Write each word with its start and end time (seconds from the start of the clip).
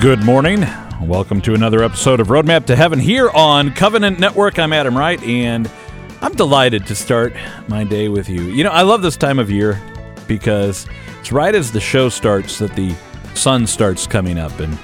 Good 0.00 0.22
morning. 0.24 0.64
Welcome 1.02 1.42
to 1.42 1.52
another 1.54 1.82
episode 1.82 2.20
of 2.20 2.28
Roadmap 2.28 2.64
to 2.66 2.76
Heaven 2.76 2.98
here 2.98 3.28
on 3.30 3.72
Covenant 3.74 4.18
Network. 4.18 4.58
I'm 4.58 4.72
Adam 4.72 4.96
Wright, 4.96 5.22
and 5.22 5.70
I'm 6.22 6.32
delighted 6.32 6.86
to 6.86 6.94
start 6.94 7.34
my 7.68 7.84
day 7.84 8.08
with 8.08 8.28
you. 8.28 8.42
You 8.44 8.64
know, 8.64 8.70
I 8.70 8.82
love 8.82 9.02
this 9.02 9.16
time 9.18 9.38
of 9.38 9.50
year 9.50 9.80
because 10.26 10.86
it's 11.20 11.32
right 11.32 11.54
as 11.54 11.70
the 11.70 11.80
show 11.80 12.08
starts 12.08 12.58
that 12.58 12.74
the 12.74 12.94
sun 13.34 13.66
starts 13.66 14.06
coming 14.06 14.38
up. 14.38 14.58
And 14.58 14.78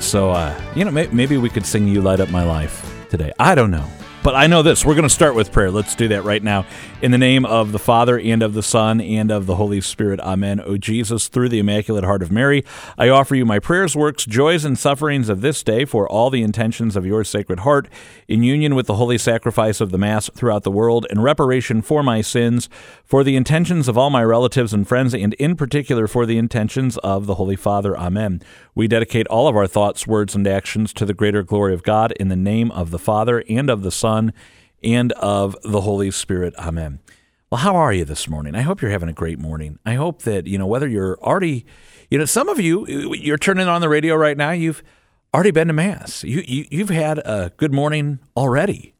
so, 0.00 0.30
uh, 0.30 0.58
you 0.74 0.84
know, 0.86 0.90
may- 0.90 1.08
maybe 1.08 1.36
we 1.36 1.50
could 1.50 1.66
sing 1.66 1.86
You 1.86 2.00
Light 2.00 2.20
Up 2.20 2.30
My 2.30 2.42
Life 2.44 3.06
today. 3.10 3.32
I 3.38 3.54
don't 3.54 3.70
know. 3.70 3.86
But 4.22 4.36
I 4.36 4.46
know 4.46 4.62
this. 4.62 4.84
We're 4.84 4.94
going 4.94 5.02
to 5.02 5.10
start 5.10 5.34
with 5.34 5.50
prayer. 5.50 5.72
Let's 5.72 5.96
do 5.96 6.06
that 6.08 6.22
right 6.22 6.44
now. 6.44 6.64
In 7.00 7.10
the 7.10 7.18
name 7.18 7.44
of 7.44 7.72
the 7.72 7.80
Father, 7.80 8.16
and 8.20 8.40
of 8.40 8.54
the 8.54 8.62
Son, 8.62 9.00
and 9.00 9.32
of 9.32 9.46
the 9.46 9.56
Holy 9.56 9.80
Spirit. 9.80 10.20
Amen. 10.20 10.60
O 10.60 10.76
Jesus, 10.76 11.26
through 11.26 11.48
the 11.48 11.58
Immaculate 11.58 12.04
Heart 12.04 12.22
of 12.22 12.30
Mary, 12.30 12.64
I 12.96 13.08
offer 13.08 13.34
you 13.34 13.44
my 13.44 13.58
prayers, 13.58 13.96
works, 13.96 14.24
joys, 14.24 14.64
and 14.64 14.78
sufferings 14.78 15.28
of 15.28 15.40
this 15.40 15.64
day 15.64 15.84
for 15.84 16.08
all 16.08 16.30
the 16.30 16.44
intentions 16.44 16.94
of 16.94 17.04
your 17.04 17.24
Sacred 17.24 17.60
Heart, 17.60 17.88
in 18.28 18.44
union 18.44 18.76
with 18.76 18.86
the 18.86 18.94
holy 18.94 19.18
sacrifice 19.18 19.80
of 19.80 19.90
the 19.90 19.98
Mass 19.98 20.30
throughout 20.36 20.62
the 20.62 20.70
world, 20.70 21.04
in 21.10 21.20
reparation 21.20 21.82
for 21.82 22.04
my 22.04 22.20
sins, 22.20 22.68
for 23.04 23.24
the 23.24 23.34
intentions 23.34 23.88
of 23.88 23.98
all 23.98 24.08
my 24.08 24.22
relatives 24.22 24.72
and 24.72 24.86
friends, 24.86 25.14
and 25.14 25.34
in 25.34 25.56
particular 25.56 26.06
for 26.06 26.26
the 26.26 26.38
intentions 26.38 26.96
of 26.98 27.26
the 27.26 27.34
Holy 27.34 27.56
Father. 27.56 27.98
Amen. 27.98 28.40
We 28.76 28.86
dedicate 28.86 29.26
all 29.26 29.48
of 29.48 29.56
our 29.56 29.66
thoughts, 29.66 30.06
words, 30.06 30.36
and 30.36 30.46
actions 30.46 30.92
to 30.94 31.04
the 31.04 31.12
greater 31.12 31.42
glory 31.42 31.74
of 31.74 31.82
God 31.82 32.12
in 32.12 32.28
the 32.28 32.36
name 32.36 32.70
of 32.70 32.92
the 32.92 33.00
Father, 33.00 33.42
and 33.48 33.68
of 33.68 33.82
the 33.82 33.90
Son, 33.90 34.11
and 34.82 35.12
of 35.12 35.56
the 35.62 35.80
Holy 35.82 36.10
Spirit. 36.10 36.54
Amen. 36.58 37.00
Well, 37.50 37.60
how 37.60 37.76
are 37.76 37.92
you 37.92 38.04
this 38.04 38.28
morning? 38.28 38.54
I 38.54 38.62
hope 38.62 38.80
you're 38.80 38.90
having 38.90 39.10
a 39.10 39.12
great 39.12 39.38
morning. 39.38 39.78
I 39.84 39.94
hope 39.94 40.22
that, 40.22 40.46
you 40.46 40.56
know, 40.56 40.66
whether 40.66 40.88
you're 40.88 41.18
already, 41.20 41.66
you 42.10 42.18
know, 42.18 42.24
some 42.24 42.48
of 42.48 42.58
you, 42.58 42.86
you're 42.86 43.36
turning 43.36 43.68
on 43.68 43.82
the 43.82 43.90
radio 43.90 44.14
right 44.14 44.36
now, 44.36 44.52
you've 44.52 44.82
already 45.34 45.50
been 45.50 45.68
to 45.68 45.74
Mass. 45.74 46.24
You, 46.24 46.42
you, 46.46 46.64
you've 46.70 46.88
had 46.88 47.18
a 47.18 47.52
good 47.58 47.72
morning 47.72 48.20
already. 48.36 48.94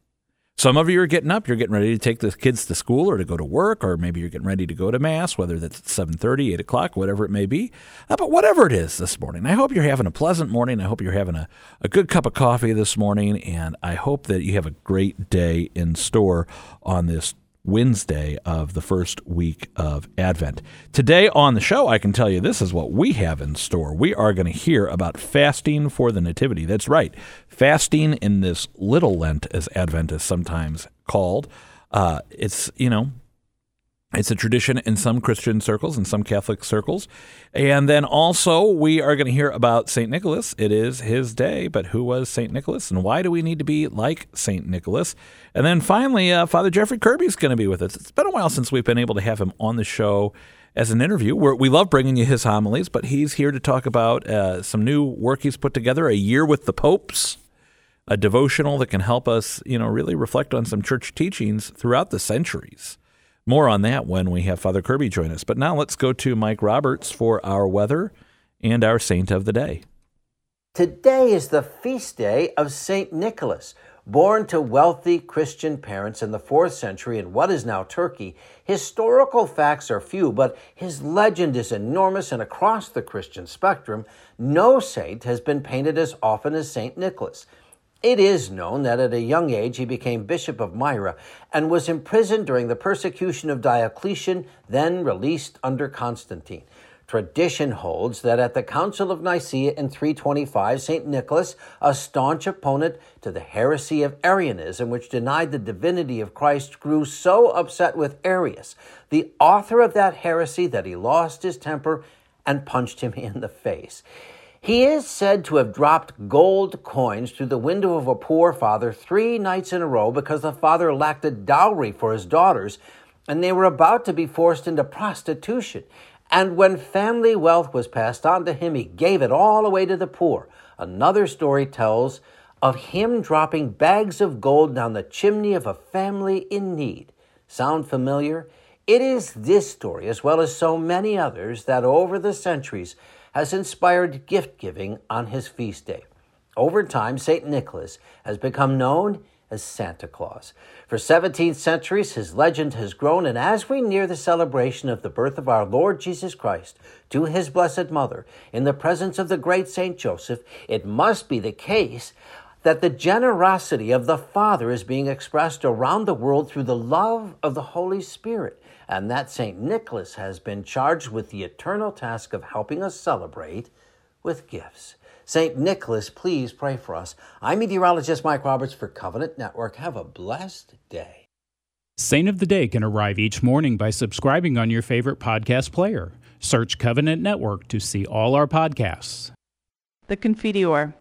Some 0.55 0.77
of 0.77 0.87
you 0.87 1.01
are 1.01 1.07
getting 1.07 1.31
up, 1.31 1.47
you're 1.47 1.57
getting 1.57 1.73
ready 1.73 1.91
to 1.93 1.97
take 1.97 2.19
the 2.19 2.31
kids 2.31 2.65
to 2.67 2.75
school 2.75 3.09
or 3.09 3.17
to 3.17 3.25
go 3.25 3.35
to 3.35 3.43
work, 3.43 3.83
or 3.83 3.97
maybe 3.97 4.19
you're 4.19 4.29
getting 4.29 4.47
ready 4.47 4.67
to 4.67 4.73
go 4.73 4.91
to 4.91 4.99
Mass, 4.99 5.37
whether 5.37 5.57
that's 5.57 5.81
7.30, 5.81 6.53
8 6.53 6.59
o'clock, 6.59 6.95
whatever 6.95 7.25
it 7.25 7.31
may 7.31 7.47
be. 7.47 7.71
Uh, 8.07 8.15
but 8.15 8.29
whatever 8.29 8.67
it 8.67 8.71
is 8.71 8.97
this 8.97 9.19
morning, 9.19 9.47
I 9.47 9.53
hope 9.53 9.71
you're 9.71 9.83
having 9.83 10.05
a 10.05 10.11
pleasant 10.11 10.51
morning. 10.51 10.79
I 10.79 10.85
hope 10.85 11.01
you're 11.01 11.11
having 11.11 11.35
a, 11.35 11.49
a 11.81 11.89
good 11.89 12.07
cup 12.07 12.27
of 12.27 12.33
coffee 12.33 12.71
this 12.71 12.95
morning, 12.95 13.41
and 13.43 13.75
I 13.81 13.95
hope 13.95 14.27
that 14.27 14.43
you 14.43 14.53
have 14.53 14.67
a 14.67 14.71
great 14.71 15.29
day 15.29 15.71
in 15.73 15.95
store 15.95 16.47
on 16.83 17.07
this 17.07 17.33
Wednesday 17.65 18.37
of 18.45 18.73
the 18.73 18.81
first 18.81 19.25
week 19.25 19.69
of 19.75 20.09
Advent. 20.17 20.61
Today 20.91 21.29
on 21.29 21.53
the 21.53 21.61
show, 21.61 21.87
I 21.87 21.97
can 21.97 22.11
tell 22.11 22.29
you 22.29 22.41
this 22.41 22.61
is 22.61 22.73
what 22.73 22.91
we 22.91 23.13
have 23.13 23.41
in 23.41 23.55
store. 23.55 23.95
We 23.95 24.13
are 24.13 24.33
going 24.33 24.47
to 24.47 24.51
hear 24.51 24.85
about 24.87 25.17
fasting 25.17 25.89
for 25.89 26.11
the 26.11 26.21
Nativity. 26.21 26.65
That's 26.65 26.89
right, 26.89 27.13
fasting 27.47 28.15
in 28.15 28.41
this 28.41 28.67
little 28.75 29.17
Lent, 29.17 29.47
as 29.51 29.69
Advent 29.75 30.11
is 30.11 30.23
sometimes 30.23 30.87
called. 31.07 31.47
Uh, 31.91 32.19
it's, 32.29 32.69
you 32.75 32.89
know, 32.89 33.11
it's 34.13 34.29
a 34.29 34.35
tradition 34.35 34.77
in 34.79 34.95
some 34.95 35.21
Christian 35.21 35.59
circles 35.59 35.97
and 35.97 36.07
some 36.07 36.23
Catholic 36.23 36.63
circles. 36.63 37.07
And 37.53 37.89
then 37.89 38.05
also, 38.05 38.63
we 38.63 39.01
are 39.01 39.15
going 39.15 39.25
to 39.25 39.31
hear 39.31 39.49
about 39.49 39.89
St. 39.89 40.09
Nicholas. 40.09 40.53
It 40.57 40.71
is 40.71 41.01
his 41.01 41.33
day, 41.33 41.67
but 41.67 41.87
who 41.87 42.03
was 42.03 42.29
St. 42.29 42.51
Nicholas 42.51 42.91
and 42.91 43.03
why 43.03 43.21
do 43.21 43.31
we 43.31 43.41
need 43.41 43.59
to 43.59 43.65
be 43.65 43.87
like 43.87 44.27
St. 44.33 44.67
Nicholas? 44.67 45.15
And 45.55 45.65
then 45.65 45.81
finally, 45.81 46.31
uh, 46.31 46.45
Father 46.45 46.69
Jeffrey 46.69 46.97
Kirby 46.97 47.25
is 47.25 47.35
going 47.35 47.51
to 47.51 47.55
be 47.55 47.67
with 47.67 47.81
us. 47.81 47.95
It's 47.95 48.11
been 48.11 48.27
a 48.27 48.31
while 48.31 48.49
since 48.49 48.71
we've 48.71 48.83
been 48.83 48.97
able 48.97 49.15
to 49.15 49.21
have 49.21 49.39
him 49.39 49.53
on 49.59 49.77
the 49.77 49.83
show 49.83 50.33
as 50.75 50.91
an 50.91 51.01
interview. 51.01 51.35
We're, 51.35 51.55
we 51.55 51.69
love 51.69 51.89
bringing 51.89 52.15
you 52.15 52.25
his 52.25 52.43
homilies, 52.43 52.89
but 52.89 53.05
he's 53.05 53.33
here 53.33 53.51
to 53.51 53.59
talk 53.59 53.85
about 53.85 54.27
uh, 54.27 54.61
some 54.61 54.83
new 54.83 55.03
work 55.03 55.41
he's 55.41 55.57
put 55.57 55.73
together, 55.73 56.07
A 56.07 56.15
Year 56.15 56.45
with 56.45 56.65
the 56.65 56.73
Popes 56.73 57.37
a 58.07 58.17
devotional 58.17 58.77
that 58.79 58.87
can 58.87 59.01
help 59.01 59.27
us, 59.27 59.63
you 59.65 59.79
know, 59.79 59.87
really 59.87 60.15
reflect 60.15 60.53
on 60.53 60.65
some 60.65 60.81
church 60.81 61.15
teachings 61.15 61.69
throughout 61.69 62.09
the 62.09 62.19
centuries. 62.19 62.97
More 63.45 63.67
on 63.67 63.81
that 63.81 64.07
when 64.07 64.31
we 64.31 64.43
have 64.43 64.59
Father 64.59 64.81
Kirby 64.81 65.09
join 65.09 65.29
us. 65.29 65.43
But 65.43 65.57
now 65.57 65.75
let's 65.75 65.97
go 65.97 66.13
to 66.13 66.35
Mike 66.35 66.61
Roberts 66.61 67.11
for 67.11 67.45
our 67.45 67.67
weather 67.67 68.13
and 68.61 68.85
our 68.85 68.99
saint 68.99 69.31
of 69.31 69.43
the 69.43 69.51
day. 69.51 69.81
Today 70.73 71.33
is 71.33 71.49
the 71.49 71.61
feast 71.61 72.17
day 72.17 72.53
of 72.55 72.71
St. 72.71 73.11
Nicholas. 73.11 73.75
Born 74.07 74.47
to 74.47 74.61
wealthy 74.61 75.19
Christian 75.19 75.77
parents 75.77 76.23
in 76.23 76.31
the 76.31 76.39
4th 76.39 76.71
century 76.71 77.19
in 77.19 77.31
what 77.33 77.51
is 77.51 77.65
now 77.65 77.83
Turkey, 77.83 78.35
historical 78.63 79.45
facts 79.45 79.91
are 79.91 80.01
few, 80.01 80.31
but 80.31 80.57
his 80.73 81.01
legend 81.01 81.55
is 81.55 81.71
enormous 81.71 82.31
and 82.31 82.41
across 82.41 82.89
the 82.89 83.01
Christian 83.01 83.45
spectrum, 83.45 84.05
no 84.37 84.79
saint 84.79 85.25
has 85.25 85.39
been 85.39 85.61
painted 85.61 85.97
as 85.97 86.15
often 86.23 86.53
as 86.53 86.71
St. 86.71 86.97
Nicholas. 86.97 87.45
It 88.03 88.19
is 88.19 88.51
known 88.51 88.83
that 88.83 88.99
at 88.99 89.13
a 89.13 89.21
young 89.21 89.51
age 89.51 89.77
he 89.77 89.85
became 89.85 90.25
Bishop 90.25 90.59
of 90.59 90.75
Myra 90.75 91.15
and 91.53 91.69
was 91.69 91.87
imprisoned 91.87 92.45
during 92.45 92.67
the 92.67 92.75
persecution 92.75 93.49
of 93.49 93.61
Diocletian, 93.61 94.45
then 94.67 95.05
released 95.05 95.57
under 95.63 95.87
Constantine. 95.87 96.63
Tradition 97.07 97.71
holds 97.71 98.21
that 98.21 98.39
at 98.39 98.55
the 98.55 98.63
Council 98.63 99.09
of 99.09 99.21
Nicaea 99.21 99.71
in 99.71 99.89
325, 99.89 100.81
St. 100.81 101.07
Nicholas, 101.07 101.55
a 101.81 101.93
staunch 101.93 102.45
opponent 102.45 102.97
to 103.21 103.31
the 103.31 103.39
heresy 103.39 104.03
of 104.03 104.17
Arianism, 104.21 104.89
which 104.89 105.07
denied 105.07 105.53
the 105.53 105.59
divinity 105.59 106.19
of 106.19 106.33
Christ, 106.33 106.81
grew 106.81 107.05
so 107.05 107.51
upset 107.51 107.95
with 107.95 108.17
Arius, 108.25 108.75
the 109.11 109.31
author 109.39 109.79
of 109.79 109.93
that 109.93 110.15
heresy, 110.15 110.67
that 110.67 110.85
he 110.85 110.97
lost 110.97 111.43
his 111.43 111.57
temper 111.57 112.03
and 112.45 112.65
punched 112.65 112.99
him 112.99 113.13
in 113.15 113.39
the 113.39 113.47
face. 113.47 114.03
He 114.63 114.85
is 114.85 115.05
said 115.05 115.43
to 115.45 115.57
have 115.57 115.73
dropped 115.73 116.29
gold 116.29 116.83
coins 116.83 117.31
through 117.31 117.47
the 117.47 117.57
window 117.57 117.97
of 117.97 118.07
a 118.07 118.15
poor 118.15 118.53
father 118.53 118.93
three 118.93 119.37
nights 119.37 119.73
in 119.73 119.81
a 119.81 119.85
row 119.85 120.09
because 120.09 120.39
the 120.39 120.53
father 120.53 120.93
lacked 120.93 121.25
a 121.25 121.31
dowry 121.31 121.91
for 121.91 122.13
his 122.13 122.25
daughters 122.25 122.79
and 123.27 123.43
they 123.43 123.51
were 123.51 123.65
about 123.65 124.05
to 124.05 124.13
be 124.13 124.25
forced 124.25 124.65
into 124.65 124.85
prostitution. 124.85 125.83
And 126.31 126.55
when 126.55 126.77
family 126.77 127.35
wealth 127.35 127.73
was 127.73 127.89
passed 127.89 128.25
on 128.25 128.45
to 128.45 128.53
him, 128.53 128.75
he 128.75 128.85
gave 128.85 129.21
it 129.21 129.33
all 129.33 129.65
away 129.65 129.85
to 129.85 129.97
the 129.97 130.07
poor. 130.07 130.47
Another 130.77 131.27
story 131.27 131.65
tells 131.65 132.21
of 132.61 132.77
him 132.77 133.21
dropping 133.21 133.71
bags 133.71 134.21
of 134.21 134.39
gold 134.39 134.73
down 134.73 134.93
the 134.93 135.03
chimney 135.03 135.53
of 135.55 135.67
a 135.67 135.73
family 135.73 136.47
in 136.49 136.73
need. 136.73 137.11
Sound 137.49 137.89
familiar? 137.89 138.47
It 138.87 139.01
is 139.01 139.33
this 139.33 139.69
story, 139.69 140.07
as 140.07 140.23
well 140.23 140.39
as 140.39 140.55
so 140.55 140.77
many 140.77 141.17
others, 141.17 141.65
that 141.65 141.83
over 141.83 142.17
the 142.17 142.33
centuries 142.33 142.95
has 143.33 143.53
inspired 143.53 144.25
gift 144.25 144.57
giving 144.57 144.99
on 145.09 145.27
his 145.27 145.47
feast 145.47 145.85
day. 145.85 146.03
Over 146.55 146.83
time, 146.83 147.17
St. 147.17 147.47
Nicholas 147.47 147.99
has 148.23 148.37
become 148.37 148.77
known 148.77 149.23
as 149.49 149.61
Santa 149.61 150.07
Claus. 150.07 150.53
For 150.87 150.97
17 150.97 151.53
centuries, 151.53 152.13
his 152.13 152.33
legend 152.33 152.73
has 152.73 152.93
grown, 152.93 153.25
and 153.25 153.37
as 153.37 153.69
we 153.69 153.81
near 153.81 154.07
the 154.07 154.15
celebration 154.15 154.89
of 154.89 155.03
the 155.03 155.09
birth 155.09 155.37
of 155.37 155.47
our 155.47 155.65
Lord 155.65 155.99
Jesus 155.99 156.33
Christ 156.33 156.77
to 157.11 157.25
his 157.25 157.49
Blessed 157.49 157.91
Mother 157.91 158.25
in 158.51 158.63
the 158.63 158.73
presence 158.73 159.19
of 159.19 159.29
the 159.29 159.37
great 159.37 159.67
St. 159.67 159.97
Joseph, 159.97 160.41
it 160.67 160.85
must 160.85 161.29
be 161.29 161.39
the 161.39 161.51
case 161.51 162.13
that 162.63 162.81
the 162.81 162.89
generosity 162.89 163.91
of 163.91 164.05
the 164.05 164.17
Father 164.17 164.71
is 164.71 164.83
being 164.83 165.07
expressed 165.07 165.63
around 165.63 166.05
the 166.05 166.13
world 166.13 166.49
through 166.49 166.63
the 166.63 166.75
love 166.75 167.35
of 167.43 167.53
the 167.53 167.61
Holy 167.61 168.01
Spirit 168.01 168.61
and 168.93 169.09
that 169.09 169.27
St. 169.27 169.59
Nicholas 169.59 170.15
has 170.15 170.37
been 170.37 170.63
charged 170.63 171.09
with 171.09 171.31
the 171.31 171.43
eternal 171.43 171.91
task 171.91 172.31
of 172.31 172.43
helping 172.43 172.83
us 172.83 172.93
celebrate 172.93 173.71
with 174.21 174.47
gifts. 174.47 174.95
St. 175.25 175.57
Nicholas, 175.57 176.11
please 176.11 176.53
pray 176.53 176.77
for 176.77 176.93
us. 176.93 177.15
I'm 177.41 177.57
meteorologist 177.57 178.23
Mike 178.23 178.45
Roberts 178.45 178.73
for 178.73 178.87
Covenant 178.87 179.35
Network. 179.35 179.77
Have 179.77 179.95
a 179.95 180.03
blessed 180.03 180.75
day. 180.89 181.25
Saint 181.97 182.29
of 182.29 182.37
the 182.37 182.45
Day 182.45 182.67
can 182.67 182.83
arrive 182.83 183.17
each 183.17 183.41
morning 183.41 183.77
by 183.77 183.89
subscribing 183.89 184.59
on 184.59 184.69
your 184.69 184.83
favorite 184.83 185.19
podcast 185.19 185.71
player. 185.71 186.11
Search 186.39 186.77
Covenant 186.77 187.19
Network 187.19 187.67
to 187.69 187.79
see 187.79 188.05
all 188.05 188.35
our 188.35 188.47
podcasts. 188.47 189.31
The 190.05 190.17
Confiteor. 190.17 190.93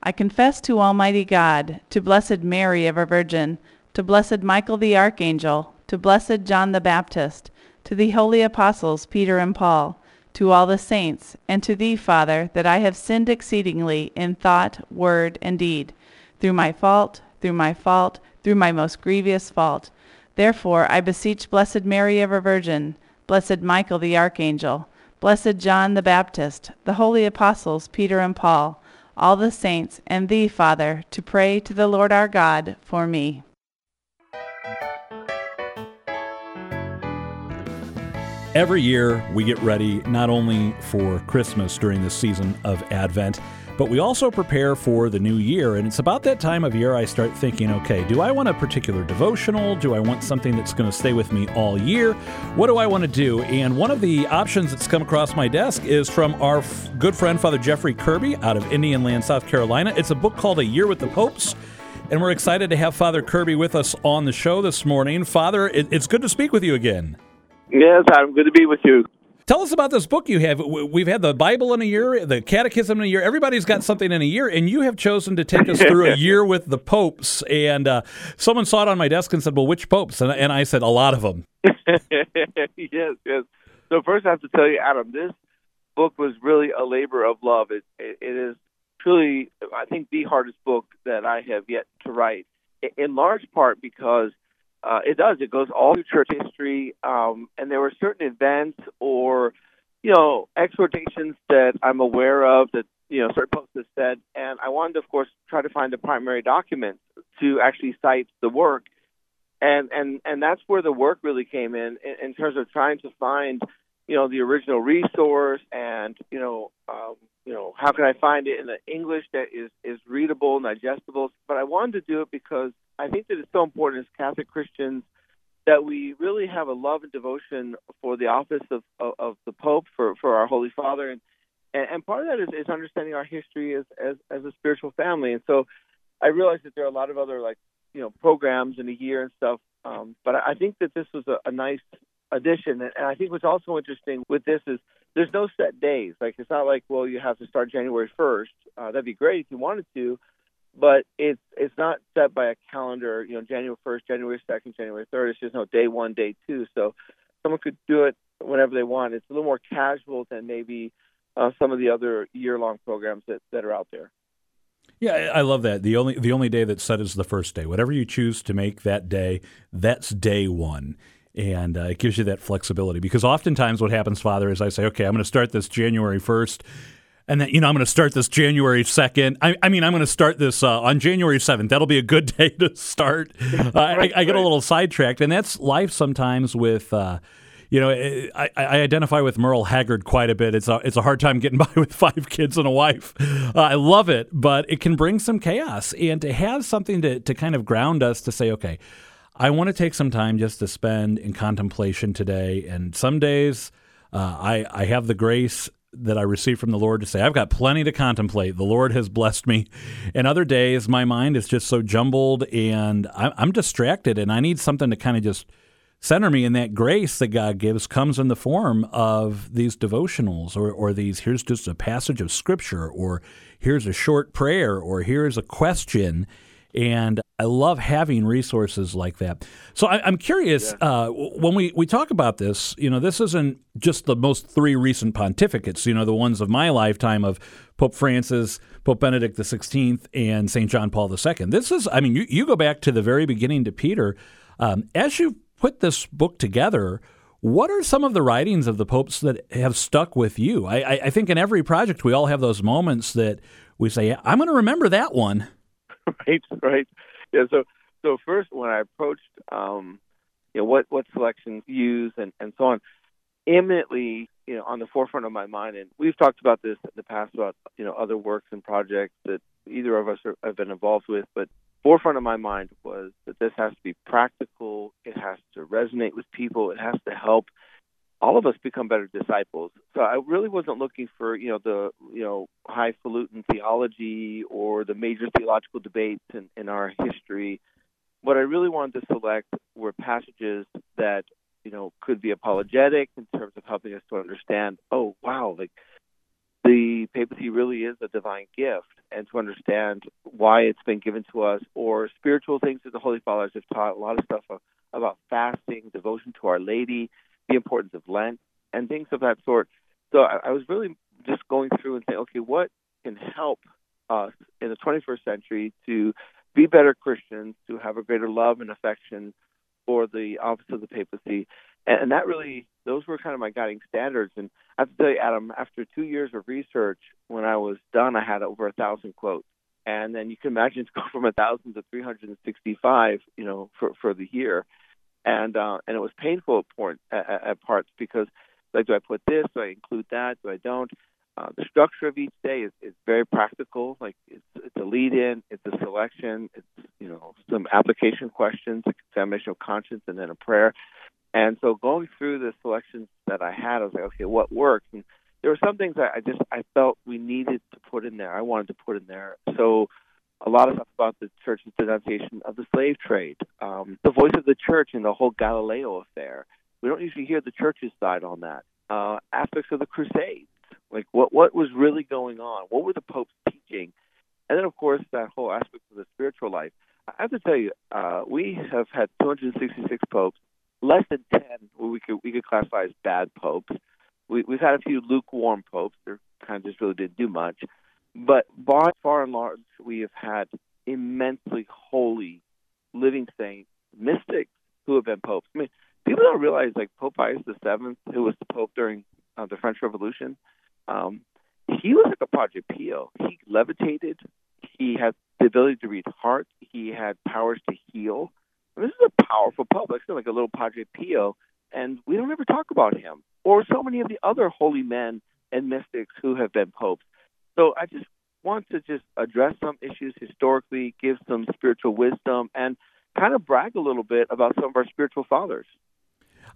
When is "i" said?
0.00-0.12, 12.64-12.78, 20.90-21.02, 46.94-47.06, 48.20-48.30, 49.94-50.00, 52.76-52.86, 80.52-80.62, 84.26-84.30, 89.74-89.86, 91.26-91.40, 104.64-104.70, 118.04-118.12, 121.56-121.64, 123.02-123.08, 136.20-136.28, 140.36-140.54, 143.04-143.16, 165.34-165.40, 174.60-174.68, 179.42-179.54, 179.62-179.68, 184.14-184.20, 184.20-184.24, 187.90-188.50, 188.54-188.66, 193.62-193.76, 199.36-199.50, 204.38-204.66, 204.70-204.84, 206.16-206.22, 214.32-214.40, 227.38-227.44, 229.86-230.06, 241.92-242.00, 250.66-250.76, 250.76-251.00, 251.04-251.10, 258.70-258.80, 280.00-280.20, 288.36-288.40, 310.20-310.38, 310.44-310.50, 324.78-324.82, 327.44-327.56, 328.16-328.24, 338.94-338.98, 339.62-339.68, 340.50-340.56, 353.40-353.52, 353.80-353.84, 356.14-356.20, 356.50-356.62, 358.32-358.42, 377.08-377.14, 395.54-395.58, 417.78-417.86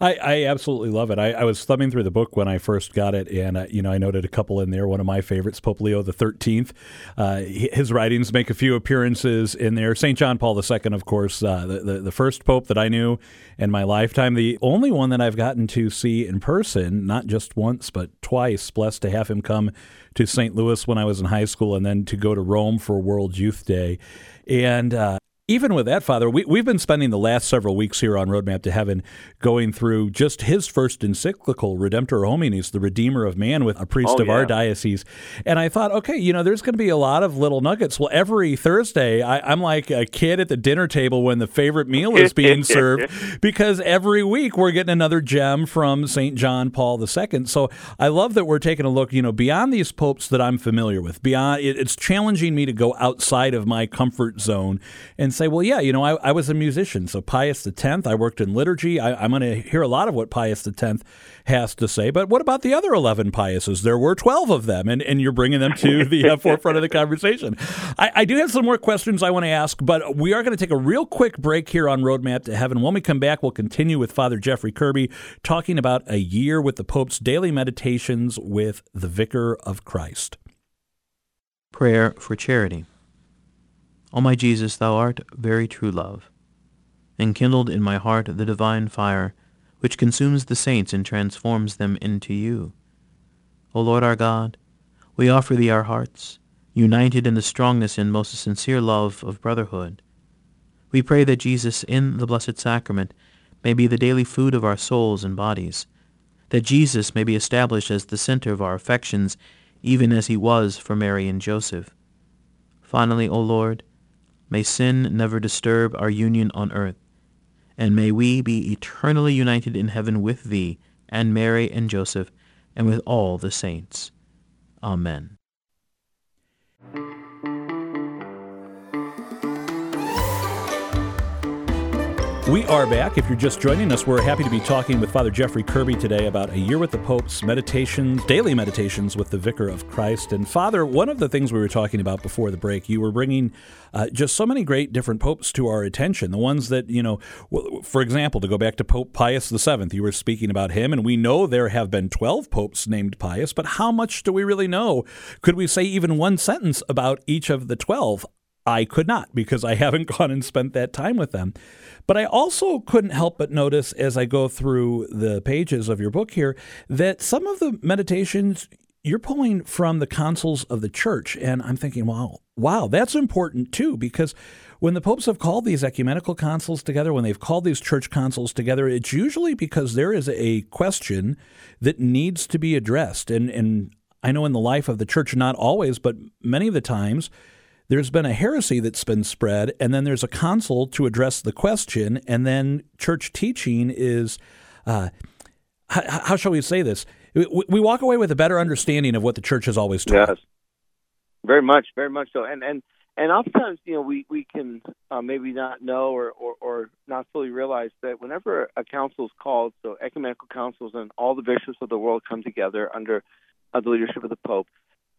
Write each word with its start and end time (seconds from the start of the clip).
I, 0.00 0.14
I 0.14 0.44
absolutely 0.44 0.90
love 0.90 1.10
it. 1.10 1.18
I, 1.18 1.32
I, 1.32 1.44
was 1.44 1.64
thumbing 1.64 1.90
through 1.90 2.02
the 2.02 2.10
book 2.10 2.36
when 2.36 2.48
I 2.48 2.58
first 2.58 2.92
got 2.92 3.14
it, 3.14 3.28
and 3.28 3.56
uh, 3.56 3.66
you 3.70 3.82
know 3.82 3.90
I 3.90 3.98
noted 3.98 4.24
a 4.24 4.28
couple 4.28 4.60
in 4.60 4.70
there. 4.70 4.86
One 4.86 5.00
of 5.00 5.06
my 5.06 5.20
favorites, 5.20 5.60
Pope 5.60 5.80
Leo 5.80 6.02
the 6.02 6.12
Thirteenth. 6.12 6.72
Uh, 7.16 7.38
his 7.38 7.92
writings 7.92 8.32
make 8.32 8.50
a 8.50 8.54
few 8.54 8.74
appearances 8.74 9.54
in 9.54 9.74
there. 9.74 9.94
Saint 9.94 10.18
John 10.18 10.38
Paul 10.38 10.60
II, 10.60 10.92
of 10.92 11.04
course, 11.04 11.42
uh, 11.42 11.66
the, 11.66 11.80
the, 11.80 12.00
the 12.00 12.12
first 12.12 12.44
pope 12.44 12.66
that 12.66 12.78
I 12.78 12.88
knew 12.88 13.18
in 13.58 13.70
my 13.70 13.84
lifetime. 13.84 14.34
The 14.34 14.58
only 14.60 14.90
one 14.90 15.10
that 15.10 15.20
I've 15.20 15.36
gotten 15.36 15.66
to 15.68 15.88
see 15.88 16.26
in 16.26 16.40
person, 16.40 17.06
not 17.06 17.26
just 17.26 17.56
once 17.56 17.90
but 17.90 18.10
twice. 18.20 18.70
Blessed 18.70 19.02
to 19.02 19.10
have 19.10 19.28
him 19.28 19.40
come 19.40 19.70
to 20.14 20.26
St. 20.26 20.54
Louis 20.54 20.86
when 20.86 20.98
I 20.98 21.04
was 21.04 21.20
in 21.20 21.26
high 21.26 21.44
school, 21.46 21.74
and 21.74 21.86
then 21.86 22.04
to 22.06 22.16
go 22.16 22.34
to 22.34 22.40
Rome 22.40 22.78
for 22.78 23.00
World 23.00 23.38
Youth 23.38 23.64
Day. 23.64 23.98
And 24.46 24.92
uh, 24.92 25.18
even 25.48 25.74
with 25.74 25.86
that, 25.86 26.02
Father, 26.02 26.28
we, 26.28 26.44
we've 26.44 26.64
been 26.64 26.80
spending 26.80 27.10
the 27.10 27.18
last 27.18 27.46
several 27.46 27.76
weeks 27.76 28.00
here 28.00 28.18
on 28.18 28.26
Roadmap 28.26 28.62
to 28.62 28.72
Heaven 28.72 29.04
going 29.38 29.72
through 29.72 30.10
just 30.10 30.42
his 30.42 30.66
first 30.66 31.04
encyclical, 31.04 31.78
Redemptor 31.78 32.26
Hominis, 32.26 32.72
the 32.72 32.80
Redeemer 32.80 33.24
of 33.24 33.36
Man, 33.36 33.64
with 33.64 33.80
a 33.80 33.86
priest 33.86 34.16
oh, 34.18 34.22
of 34.22 34.26
yeah. 34.26 34.32
our 34.32 34.44
diocese. 34.44 35.04
And 35.44 35.60
I 35.60 35.68
thought, 35.68 35.92
okay, 35.92 36.16
you 36.16 36.32
know, 36.32 36.42
there's 36.42 36.62
going 36.62 36.72
to 36.72 36.78
be 36.78 36.88
a 36.88 36.96
lot 36.96 37.22
of 37.22 37.36
little 37.36 37.60
nuggets. 37.60 38.00
Well, 38.00 38.08
every 38.10 38.56
Thursday, 38.56 39.22
I, 39.22 39.52
am 39.52 39.60
like 39.60 39.88
a 39.88 40.04
kid 40.04 40.40
at 40.40 40.48
the 40.48 40.56
dinner 40.56 40.88
table 40.88 41.22
when 41.22 41.38
the 41.38 41.46
favorite 41.46 41.86
meal 41.86 42.16
is 42.16 42.32
being 42.32 42.64
served 42.64 43.40
because 43.40 43.78
every 43.82 44.24
week 44.24 44.56
we're 44.56 44.72
getting 44.72 44.90
another 44.90 45.20
gem 45.20 45.64
from 45.64 46.08
St. 46.08 46.34
John 46.34 46.72
Paul 46.72 47.00
II. 47.00 47.44
So 47.44 47.70
I 48.00 48.08
love 48.08 48.34
that 48.34 48.46
we're 48.46 48.58
taking 48.58 48.84
a 48.84 48.90
look, 48.90 49.12
you 49.12 49.22
know, 49.22 49.30
beyond 49.30 49.72
these 49.72 49.92
popes 49.92 50.26
that 50.26 50.40
I'm 50.40 50.58
familiar 50.58 51.00
with, 51.00 51.22
beyond 51.22 51.62
it, 51.62 51.78
it's 51.78 51.94
challenging 51.94 52.56
me 52.56 52.66
to 52.66 52.72
go 52.72 52.96
outside 52.98 53.54
of 53.54 53.64
my 53.64 53.86
comfort 53.86 54.40
zone 54.40 54.80
and 55.16 55.35
say, 55.36 55.48
well, 55.48 55.62
yeah, 55.62 55.80
you 55.80 55.92
know, 55.92 56.02
I, 56.02 56.14
I 56.16 56.32
was 56.32 56.48
a 56.48 56.54
musician. 56.54 57.06
So 57.06 57.20
Pius 57.20 57.66
X, 57.66 57.84
I 58.06 58.14
worked 58.14 58.40
in 58.40 58.54
liturgy. 58.54 58.98
I, 58.98 59.24
am 59.24 59.30
going 59.30 59.42
to 59.42 59.56
hear 59.60 59.82
a 59.82 59.88
lot 59.88 60.08
of 60.08 60.14
what 60.14 60.30
Pius 60.30 60.66
X 60.66 61.02
has 61.44 61.74
to 61.76 61.86
say. 61.86 62.10
But 62.10 62.28
what 62.28 62.40
about 62.40 62.62
the 62.62 62.74
other 62.74 62.92
11 62.92 63.30
Piuses? 63.30 63.82
There 63.82 63.98
were 63.98 64.14
12 64.14 64.50
of 64.50 64.66
them, 64.66 64.88
and, 64.88 65.02
and 65.02 65.20
you're 65.20 65.32
bringing 65.32 65.60
them 65.60 65.74
to 65.74 66.04
the 66.06 66.30
uh, 66.30 66.36
forefront 66.36 66.76
of 66.76 66.82
the 66.82 66.88
conversation. 66.88 67.56
I, 67.98 68.10
I 68.14 68.24
do 68.24 68.36
have 68.38 68.50
some 68.50 68.64
more 68.64 68.78
questions 68.78 69.22
I 69.22 69.30
want 69.30 69.44
to 69.44 69.50
ask, 69.50 69.78
but 69.82 70.16
we 70.16 70.32
are 70.32 70.42
going 70.42 70.56
to 70.56 70.62
take 70.62 70.72
a 70.72 70.76
real 70.76 71.06
quick 71.06 71.38
break 71.38 71.68
here 71.68 71.88
on 71.88 72.02
Roadmap 72.02 72.44
to 72.44 72.56
Heaven. 72.56 72.80
When 72.80 72.94
we 72.94 73.00
come 73.00 73.20
back, 73.20 73.42
we'll 73.42 73.52
continue 73.52 73.98
with 73.98 74.12
Father 74.12 74.38
Jeffrey 74.38 74.72
Kirby 74.72 75.10
talking 75.42 75.78
about 75.78 76.02
a 76.06 76.18
year 76.18 76.60
with 76.60 76.76
the 76.76 76.84
Pope's 76.84 77.18
daily 77.18 77.50
meditations 77.50 78.38
with 78.38 78.82
the 78.94 79.08
Vicar 79.08 79.56
of 79.56 79.84
Christ. 79.84 80.38
Prayer 81.72 82.14
for 82.18 82.34
Charity. 82.34 82.86
O 84.12 84.20
my 84.20 84.34
Jesus, 84.34 84.76
thou 84.76 84.94
art 84.94 85.20
very 85.34 85.66
true 85.66 85.90
love. 85.90 86.30
Enkindled 87.18 87.68
in 87.68 87.82
my 87.82 87.96
heart 87.96 88.28
the 88.36 88.44
divine 88.44 88.88
fire, 88.88 89.34
which 89.80 89.98
consumes 89.98 90.46
the 90.46 90.56
saints 90.56 90.92
and 90.92 91.04
transforms 91.04 91.76
them 91.76 91.98
into 92.00 92.32
you. 92.32 92.72
O 93.74 93.80
Lord 93.80 94.02
our 94.02 94.16
God, 94.16 94.56
we 95.16 95.28
offer 95.28 95.54
thee 95.54 95.70
our 95.70 95.84
hearts, 95.84 96.38
united 96.72 97.26
in 97.26 97.34
the 97.34 97.42
strongness 97.42 97.98
and 97.98 98.12
most 98.12 98.34
sincere 98.34 98.80
love 98.80 99.24
of 99.24 99.40
brotherhood. 99.40 100.02
We 100.90 101.02
pray 101.02 101.24
that 101.24 101.36
Jesus 101.36 101.82
in 101.84 102.18
the 102.18 102.26
Blessed 102.26 102.58
Sacrament 102.58 103.12
may 103.64 103.74
be 103.74 103.86
the 103.86 103.98
daily 103.98 104.24
food 104.24 104.54
of 104.54 104.64
our 104.64 104.76
souls 104.76 105.24
and 105.24 105.34
bodies, 105.34 105.86
that 106.50 106.60
Jesus 106.62 107.14
may 107.14 107.24
be 107.24 107.34
established 107.34 107.90
as 107.90 108.06
the 108.06 108.16
center 108.16 108.52
of 108.52 108.62
our 108.62 108.74
affections, 108.74 109.36
even 109.82 110.12
as 110.12 110.28
he 110.28 110.36
was 110.36 110.78
for 110.78 110.94
Mary 110.94 111.28
and 111.28 111.40
Joseph. 111.40 111.94
Finally, 112.82 113.28
O 113.28 113.40
Lord, 113.40 113.82
May 114.48 114.62
sin 114.62 115.16
never 115.16 115.40
disturb 115.40 115.94
our 115.96 116.10
union 116.10 116.50
on 116.54 116.72
earth, 116.72 116.96
and 117.76 117.96
may 117.96 118.12
we 118.12 118.40
be 118.40 118.72
eternally 118.72 119.34
united 119.34 119.76
in 119.76 119.88
heaven 119.88 120.22
with 120.22 120.44
Thee, 120.44 120.78
and 121.08 121.34
Mary 121.34 121.70
and 121.70 121.90
Joseph, 121.90 122.30
and 122.74 122.86
with 122.86 123.00
all 123.06 123.38
the 123.38 123.50
saints. 123.50 124.12
Amen. 124.82 125.38
We 132.48 132.64
are 132.66 132.86
back. 132.86 133.18
If 133.18 133.28
you're 133.28 133.36
just 133.36 133.60
joining 133.60 133.90
us, 133.90 134.06
we're 134.06 134.22
happy 134.22 134.44
to 134.44 134.50
be 134.50 134.60
talking 134.60 135.00
with 135.00 135.10
Father 135.10 135.32
Jeffrey 135.32 135.64
Kirby 135.64 135.96
today 135.96 136.28
about 136.28 136.50
a 136.50 136.56
year 136.56 136.78
with 136.78 136.92
the 136.92 136.98
Pope's 136.98 137.42
meditations, 137.42 138.24
daily 138.26 138.54
meditations 138.54 139.16
with 139.16 139.30
the 139.30 139.36
Vicar 139.36 139.68
of 139.68 139.88
Christ. 139.88 140.32
And 140.32 140.48
Father, 140.48 140.86
one 140.86 141.08
of 141.08 141.18
the 141.18 141.28
things 141.28 141.52
we 141.52 141.58
were 141.58 141.66
talking 141.66 142.00
about 142.00 142.22
before 142.22 142.52
the 142.52 142.56
break, 142.56 142.88
you 142.88 143.00
were 143.00 143.10
bringing 143.10 143.52
uh, 143.92 144.10
just 144.12 144.36
so 144.36 144.46
many 144.46 144.62
great 144.62 144.92
different 144.92 145.20
popes 145.20 145.50
to 145.54 145.66
our 145.66 145.82
attention. 145.82 146.30
The 146.30 146.38
ones 146.38 146.68
that, 146.68 146.88
you 146.88 147.02
know, 147.02 147.18
for 147.82 148.00
example, 148.00 148.40
to 148.40 148.46
go 148.46 148.56
back 148.56 148.76
to 148.76 148.84
Pope 148.84 149.12
Pius 149.12 149.50
VII, 149.50 149.88
you 149.90 150.04
were 150.04 150.12
speaking 150.12 150.48
about 150.48 150.70
him, 150.70 150.92
and 150.92 151.04
we 151.04 151.16
know 151.16 151.48
there 151.48 151.70
have 151.70 151.90
been 151.90 152.08
12 152.08 152.48
popes 152.48 152.86
named 152.86 153.18
Pius, 153.18 153.52
but 153.52 153.66
how 153.66 153.90
much 153.90 154.22
do 154.22 154.32
we 154.32 154.44
really 154.44 154.68
know? 154.68 155.02
Could 155.40 155.56
we 155.56 155.66
say 155.66 155.82
even 155.82 156.16
one 156.16 156.38
sentence 156.38 156.80
about 156.88 157.24
each 157.26 157.50
of 157.50 157.66
the 157.66 157.74
12? 157.74 158.24
I 158.66 158.84
could 158.84 159.06
not 159.06 159.34
because 159.34 159.64
I 159.64 159.74
haven't 159.84 160.08
gone 160.08 160.30
and 160.30 160.44
spent 160.44 160.72
that 160.74 160.92
time 160.92 161.16
with 161.16 161.32
them. 161.32 161.54
But 162.06 162.16
I 162.16 162.24
also 162.24 162.80
couldn't 162.80 163.10
help 163.10 163.38
but 163.38 163.50
notice 163.50 163.92
as 163.92 164.16
I 164.16 164.24
go 164.24 164.48
through 164.48 165.08
the 165.10 165.40
pages 165.40 165.88
of 165.88 166.00
your 166.00 166.10
book 166.10 166.32
here 166.32 166.56
that 166.88 167.22
some 167.22 167.46
of 167.46 167.58
the 167.58 167.78
meditations 167.82 168.68
you're 169.06 169.20
pulling 169.20 169.62
from 169.62 170.00
the 170.00 170.06
councils 170.06 170.64
of 170.64 170.80
the 170.80 170.88
church. 170.88 171.36
And 171.36 171.62
I'm 171.62 171.76
thinking, 171.76 172.06
wow, 172.06 172.38
wow, 172.56 172.88
that's 172.88 173.14
important 173.14 173.70
too, 173.70 173.96
because 173.96 174.34
when 174.80 174.94
the 174.94 175.00
popes 175.00 175.26
have 175.26 175.38
called 175.38 175.64
these 175.64 175.84
ecumenical 175.84 176.34
councils 176.34 176.82
together, 176.82 177.12
when 177.12 177.22
they've 177.22 177.38
called 177.38 177.62
these 177.62 177.78
church 177.78 178.10
councils 178.10 178.52
together, 178.52 178.88
it's 178.88 179.12
usually 179.12 179.54
because 179.54 179.94
there 179.94 180.12
is 180.12 180.28
a 180.28 180.62
question 180.62 181.36
that 181.80 182.00
needs 182.00 182.48
to 182.48 182.58
be 182.58 182.74
addressed. 182.74 183.30
And, 183.30 183.48
and 183.48 183.94
I 184.24 184.32
know 184.32 184.44
in 184.44 184.50
the 184.50 184.58
life 184.58 184.88
of 184.88 184.98
the 184.98 185.06
church, 185.06 185.36
not 185.36 185.54
always, 185.54 186.00
but 186.00 186.16
many 186.42 186.66
of 186.66 186.74
the 186.74 186.80
times, 186.80 187.30
there's 187.88 188.10
been 188.10 188.26
a 188.26 188.32
heresy 188.32 188.80
that's 188.80 189.04
been 189.04 189.24
spread, 189.24 189.72
and 189.78 189.94
then 189.94 190.04
there's 190.04 190.24
a 190.24 190.28
council 190.28 190.86
to 190.88 191.06
address 191.06 191.40
the 191.40 191.52
question, 191.52 192.20
and 192.26 192.46
then 192.46 192.82
church 192.98 193.32
teaching 193.32 193.90
is, 193.90 194.38
uh, 194.86 195.10
how, 195.88 196.02
how, 196.06 196.36
shall 196.36 196.52
we 196.52 196.60
say 196.60 196.82
this? 196.82 197.06
We, 197.34 197.46
we, 197.68 197.80
walk 197.80 198.02
away 198.02 198.16
with 198.16 198.30
a 198.30 198.36
better 198.36 198.58
understanding 198.58 199.14
of 199.14 199.22
what 199.22 199.34
the 199.34 199.40
church 199.40 199.66
has 199.66 199.76
always 199.76 200.04
taught. 200.04 200.28
Yes, 200.28 200.38
very 201.44 201.62
much, 201.62 201.86
very 201.94 202.10
much 202.10 202.30
so, 202.32 202.44
and 202.44 202.62
and 202.62 202.82
and 203.16 203.30
oftentimes, 203.30 203.78
you 203.84 203.94
know, 203.94 204.02
we 204.02 204.26
we 204.28 204.44
can 204.44 204.82
uh, 205.10 205.22
maybe 205.22 205.52
not 205.52 205.80
know 205.80 206.10
or, 206.10 206.32
or 206.32 206.54
or 206.60 206.90
not 207.06 207.26
fully 207.32 207.50
realize 207.50 207.90
that 208.02 208.20
whenever 208.20 208.68
a 208.76 208.84
council 208.84 209.26
is 209.26 209.30
called, 209.40 209.72
so 209.82 209.96
ecumenical 210.02 210.48
councils 210.52 210.92
and 210.94 211.10
all 211.16 211.34
the 211.34 211.42
bishops 211.42 211.78
of 211.80 211.88
the 211.88 211.98
world 211.98 212.22
come 212.28 212.42
together 212.42 212.90
under 212.94 213.22
of 213.72 213.84
the 213.84 213.90
leadership 213.90 214.24
of 214.24 214.30
the 214.30 214.38
Pope. 214.46 214.66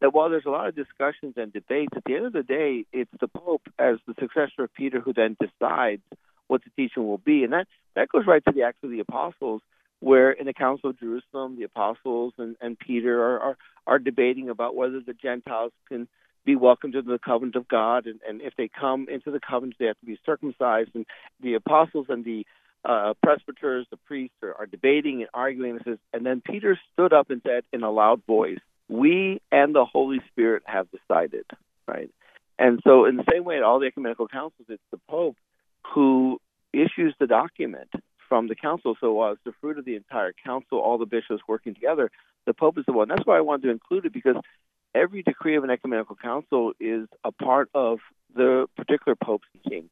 That 0.02 0.14
while 0.14 0.30
there's 0.30 0.46
a 0.46 0.52
lot 0.52 0.68
of 0.68 0.76
discussions 0.76 1.34
and 1.38 1.52
debates, 1.52 1.94
at 1.96 2.04
the 2.06 2.16
end 2.16 2.26
of 2.26 2.34
the 2.34 2.44
day, 2.44 2.86
it's 2.94 3.12
the 3.20 3.28
Pope 3.28 3.64
as 3.80 3.98
the 4.06 4.14
successor 4.20 4.64
of 4.64 4.74
Peter 4.74 5.00
who 5.00 5.14
then 5.14 5.36
decides 5.40 6.04
what 6.48 6.62
the 6.64 6.70
teaching 6.76 7.06
will 7.06 7.18
be, 7.18 7.44
and 7.44 7.54
that 7.54 7.68
that 7.96 8.10
goes 8.10 8.26
right 8.28 8.44
to 8.46 8.52
the 8.54 8.64
Acts 8.64 8.84
of 8.84 8.92
the 8.92 9.00
Apostles, 9.00 9.62
where 10.00 10.32
in 10.32 10.46
the 10.46 10.54
Council 10.54 10.92
of 10.92 11.00
Jerusalem, 11.00 11.58
the 11.58 11.64
apostles 11.64 12.34
and, 12.38 12.56
and 12.62 12.78
Peter 12.78 13.22
are, 13.22 13.40
are 13.40 13.58
are 13.88 14.00
debating 14.00 14.50
about 14.50 14.76
whether 14.76 15.00
the 15.00 15.14
Gentiles 15.14 15.72
can 15.90 16.08
be 16.46 16.56
welcomed 16.56 16.96
into 16.96 17.12
the 17.12 17.20
covenant 17.20 17.56
of 17.56 17.68
God, 17.68 18.06
and, 18.06 18.20
and 18.28 18.42
if 18.42 18.54
they 18.58 18.70
come 18.70 19.08
into 19.10 19.32
the 19.32 19.40
covenant, 19.40 19.76
they 19.80 19.86
have 19.86 20.00
to 20.00 20.06
be 20.06 20.20
circumcised. 20.26 20.92
And 20.94 21.06
the 21.42 21.56
apostles 21.56 22.06
and 22.10 22.24
the 22.24 22.46
uh, 22.86 23.14
presbyters, 23.22 23.86
the 23.92 23.98
priests, 23.98 24.38
are, 24.42 24.54
are 24.54 24.66
debating 24.66 25.22
and 25.22 25.30
arguing. 25.34 25.72
And, 25.72 25.82
says, 25.84 25.98
and 26.14 26.26
then 26.26 26.42
Peter 26.42 26.80
stood 26.94 27.12
up 27.12 27.30
and 27.30 27.42
said 27.46 27.64
in 27.74 27.84
a 27.84 27.92
loud 27.92 28.22
voice, 28.26 28.60
"We 28.90 29.42
and 29.52 29.74
the 29.76 29.86
Holy 29.86 30.20
Spirit 30.32 30.64
have 30.66 30.88
decided." 30.92 31.46
Right. 31.88 32.10
And 32.60 32.82
so, 32.84 33.06
in 33.06 33.18
the 33.18 33.26
same 33.32 33.44
way, 33.44 33.58
at 33.58 33.64
all 33.64 33.80
the 33.80 33.88
ecumenical 33.88 34.28
councils, 34.28 34.68
it's 34.70 34.82
the 34.92 35.00
Pope 35.10 35.38
who 35.94 36.40
issues 36.74 37.14
the 37.20 37.28
document 37.28 37.90
from 38.28 38.48
the 38.48 38.56
council. 38.56 38.96
So, 39.00 39.22
uh, 39.22 39.32
it's 39.34 39.44
the 39.46 39.54
fruit 39.62 39.78
of 39.78 39.86
the 39.86 39.96
entire 39.96 40.34
council, 40.34 40.80
all 40.80 40.98
the 40.98 41.06
bishops 41.06 41.42
working 41.48 41.74
together. 41.74 42.10
The 42.46 42.54
Pope 42.54 42.78
is 42.78 42.86
the 42.86 42.94
one. 42.94 43.10
That's 43.10 43.26
why 43.26 43.38
I 43.38 43.42
wanted 43.42 43.64
to 43.64 43.72
include 43.72 44.06
it 44.06 44.14
because 44.14 44.36
every 44.96 45.22
decree 45.22 45.56
of 45.56 45.64
an 45.64 45.70
ecumenical 45.70 46.16
council 46.16 46.74
is 46.80 47.08
a 47.24 47.32
part 47.32 47.70
of 47.74 48.00
the 48.36 48.68
particular 48.76 49.16
Pope's 49.16 49.48
teaching. 49.54 49.90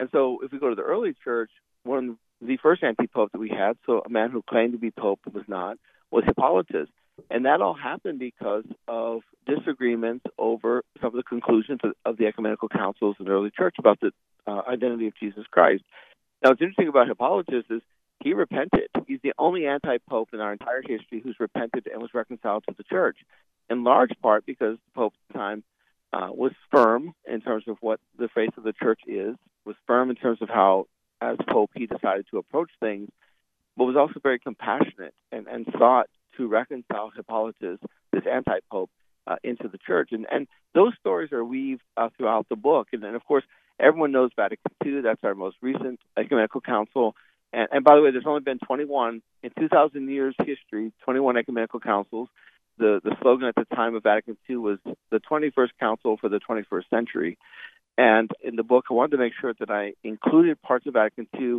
And 0.00 0.08
so, 0.10 0.40
if 0.42 0.50
we 0.50 0.58
go 0.58 0.70
to 0.70 0.74
the 0.74 0.82
early 0.82 1.14
church, 1.24 1.50
one 1.82 2.08
of 2.08 2.16
the 2.40 2.56
first 2.58 2.82
anti-pope 2.82 3.32
that 3.32 3.38
we 3.38 3.48
had, 3.48 3.76
so 3.84 4.02
a 4.04 4.08
man 4.08 4.30
who 4.30 4.42
claimed 4.42 4.72
to 4.72 4.78
be 4.78 4.90
pope 4.90 5.20
but 5.24 5.34
was 5.34 5.44
not, 5.48 5.76
was 6.10 6.24
Hippolytus. 6.24 6.88
And 7.30 7.44
that 7.44 7.60
all 7.60 7.74
happened 7.74 8.18
because 8.18 8.64
of 8.86 9.22
disagreements 9.46 10.24
over 10.38 10.84
some 11.00 11.08
of 11.08 11.14
the 11.14 11.22
conclusions 11.22 11.80
of, 11.82 11.92
of 12.04 12.16
the 12.16 12.26
ecumenical 12.26 12.68
councils 12.68 13.16
in 13.18 13.26
the 13.26 13.32
early 13.32 13.50
church 13.50 13.76
about 13.78 14.00
the 14.00 14.12
uh, 14.46 14.62
identity 14.68 15.06
of 15.06 15.14
Jesus 15.18 15.44
Christ. 15.50 15.84
Now, 16.42 16.50
what's 16.50 16.60
interesting 16.60 16.88
about 16.88 17.08
Hippolytus 17.08 17.64
is 17.70 17.82
he 18.22 18.34
repented. 18.34 18.88
He's 19.06 19.20
the 19.22 19.32
only 19.38 19.66
anti-pope 19.66 20.30
in 20.32 20.40
our 20.40 20.52
entire 20.52 20.82
history 20.82 21.20
who's 21.22 21.36
repented 21.38 21.86
and 21.92 22.00
was 22.00 22.14
reconciled 22.14 22.64
to 22.68 22.74
the 22.76 22.84
church, 22.84 23.18
in 23.70 23.84
large 23.84 24.12
part 24.22 24.46
because 24.46 24.76
the 24.76 24.94
pope 24.94 25.14
at 25.14 25.32
the 25.32 25.38
time 25.38 25.64
uh, 26.12 26.28
was 26.30 26.52
firm 26.70 27.14
in 27.26 27.40
terms 27.40 27.64
of 27.68 27.76
what 27.80 28.00
the 28.18 28.28
faith 28.34 28.56
of 28.56 28.64
the 28.64 28.72
church 28.72 29.00
is, 29.06 29.36
was 29.64 29.76
firm 29.86 30.10
in 30.10 30.16
terms 30.16 30.40
of 30.40 30.48
how 30.48 30.86
as 31.20 31.36
Pope, 31.48 31.70
he 31.74 31.86
decided 31.86 32.26
to 32.30 32.38
approach 32.38 32.70
things, 32.80 33.10
but 33.76 33.84
was 33.84 33.96
also 33.96 34.20
very 34.22 34.38
compassionate 34.38 35.14
and, 35.32 35.46
and 35.46 35.66
sought 35.78 36.08
to 36.38 36.48
reconcile 36.48 37.10
Hippolytus, 37.14 37.78
this 38.12 38.22
anti 38.30 38.58
Pope, 38.70 38.90
uh, 39.26 39.36
into 39.44 39.68
the 39.68 39.78
church. 39.78 40.10
And, 40.12 40.26
and 40.30 40.48
those 40.74 40.92
stories 41.00 41.32
are 41.32 41.44
weaved 41.44 41.82
uh, 41.96 42.08
throughout 42.16 42.48
the 42.48 42.56
book. 42.56 42.88
And 42.92 43.02
then, 43.02 43.14
of 43.14 43.24
course, 43.24 43.44
everyone 43.78 44.12
knows 44.12 44.30
Vatican 44.34 44.72
II. 44.84 45.02
That's 45.02 45.22
our 45.22 45.34
most 45.34 45.56
recent 45.60 46.00
ecumenical 46.16 46.60
council. 46.60 47.14
And, 47.52 47.68
and 47.70 47.84
by 47.84 47.96
the 47.96 48.02
way, 48.02 48.10
there's 48.10 48.26
only 48.26 48.40
been 48.40 48.58
21 48.58 49.22
in 49.42 49.50
2,000 49.58 50.08
years 50.08 50.34
history, 50.38 50.92
21 51.04 51.36
ecumenical 51.36 51.80
councils. 51.80 52.28
The, 52.78 53.00
the 53.02 53.16
slogan 53.20 53.48
at 53.48 53.56
the 53.56 53.66
time 53.74 53.96
of 53.96 54.04
Vatican 54.04 54.36
II 54.48 54.56
was 54.56 54.78
the 55.10 55.20
21st 55.20 55.70
Council 55.80 56.16
for 56.16 56.28
the 56.28 56.38
21st 56.38 56.88
Century. 56.88 57.36
And 57.96 58.30
in 58.40 58.54
the 58.54 58.62
book, 58.62 58.84
I 58.88 58.94
wanted 58.94 59.16
to 59.16 59.18
make 59.18 59.32
sure 59.40 59.52
that 59.58 59.70
I 59.70 59.94
included 60.04 60.62
parts 60.62 60.86
of 60.86 60.94
Vatican 60.94 61.26
II 61.38 61.58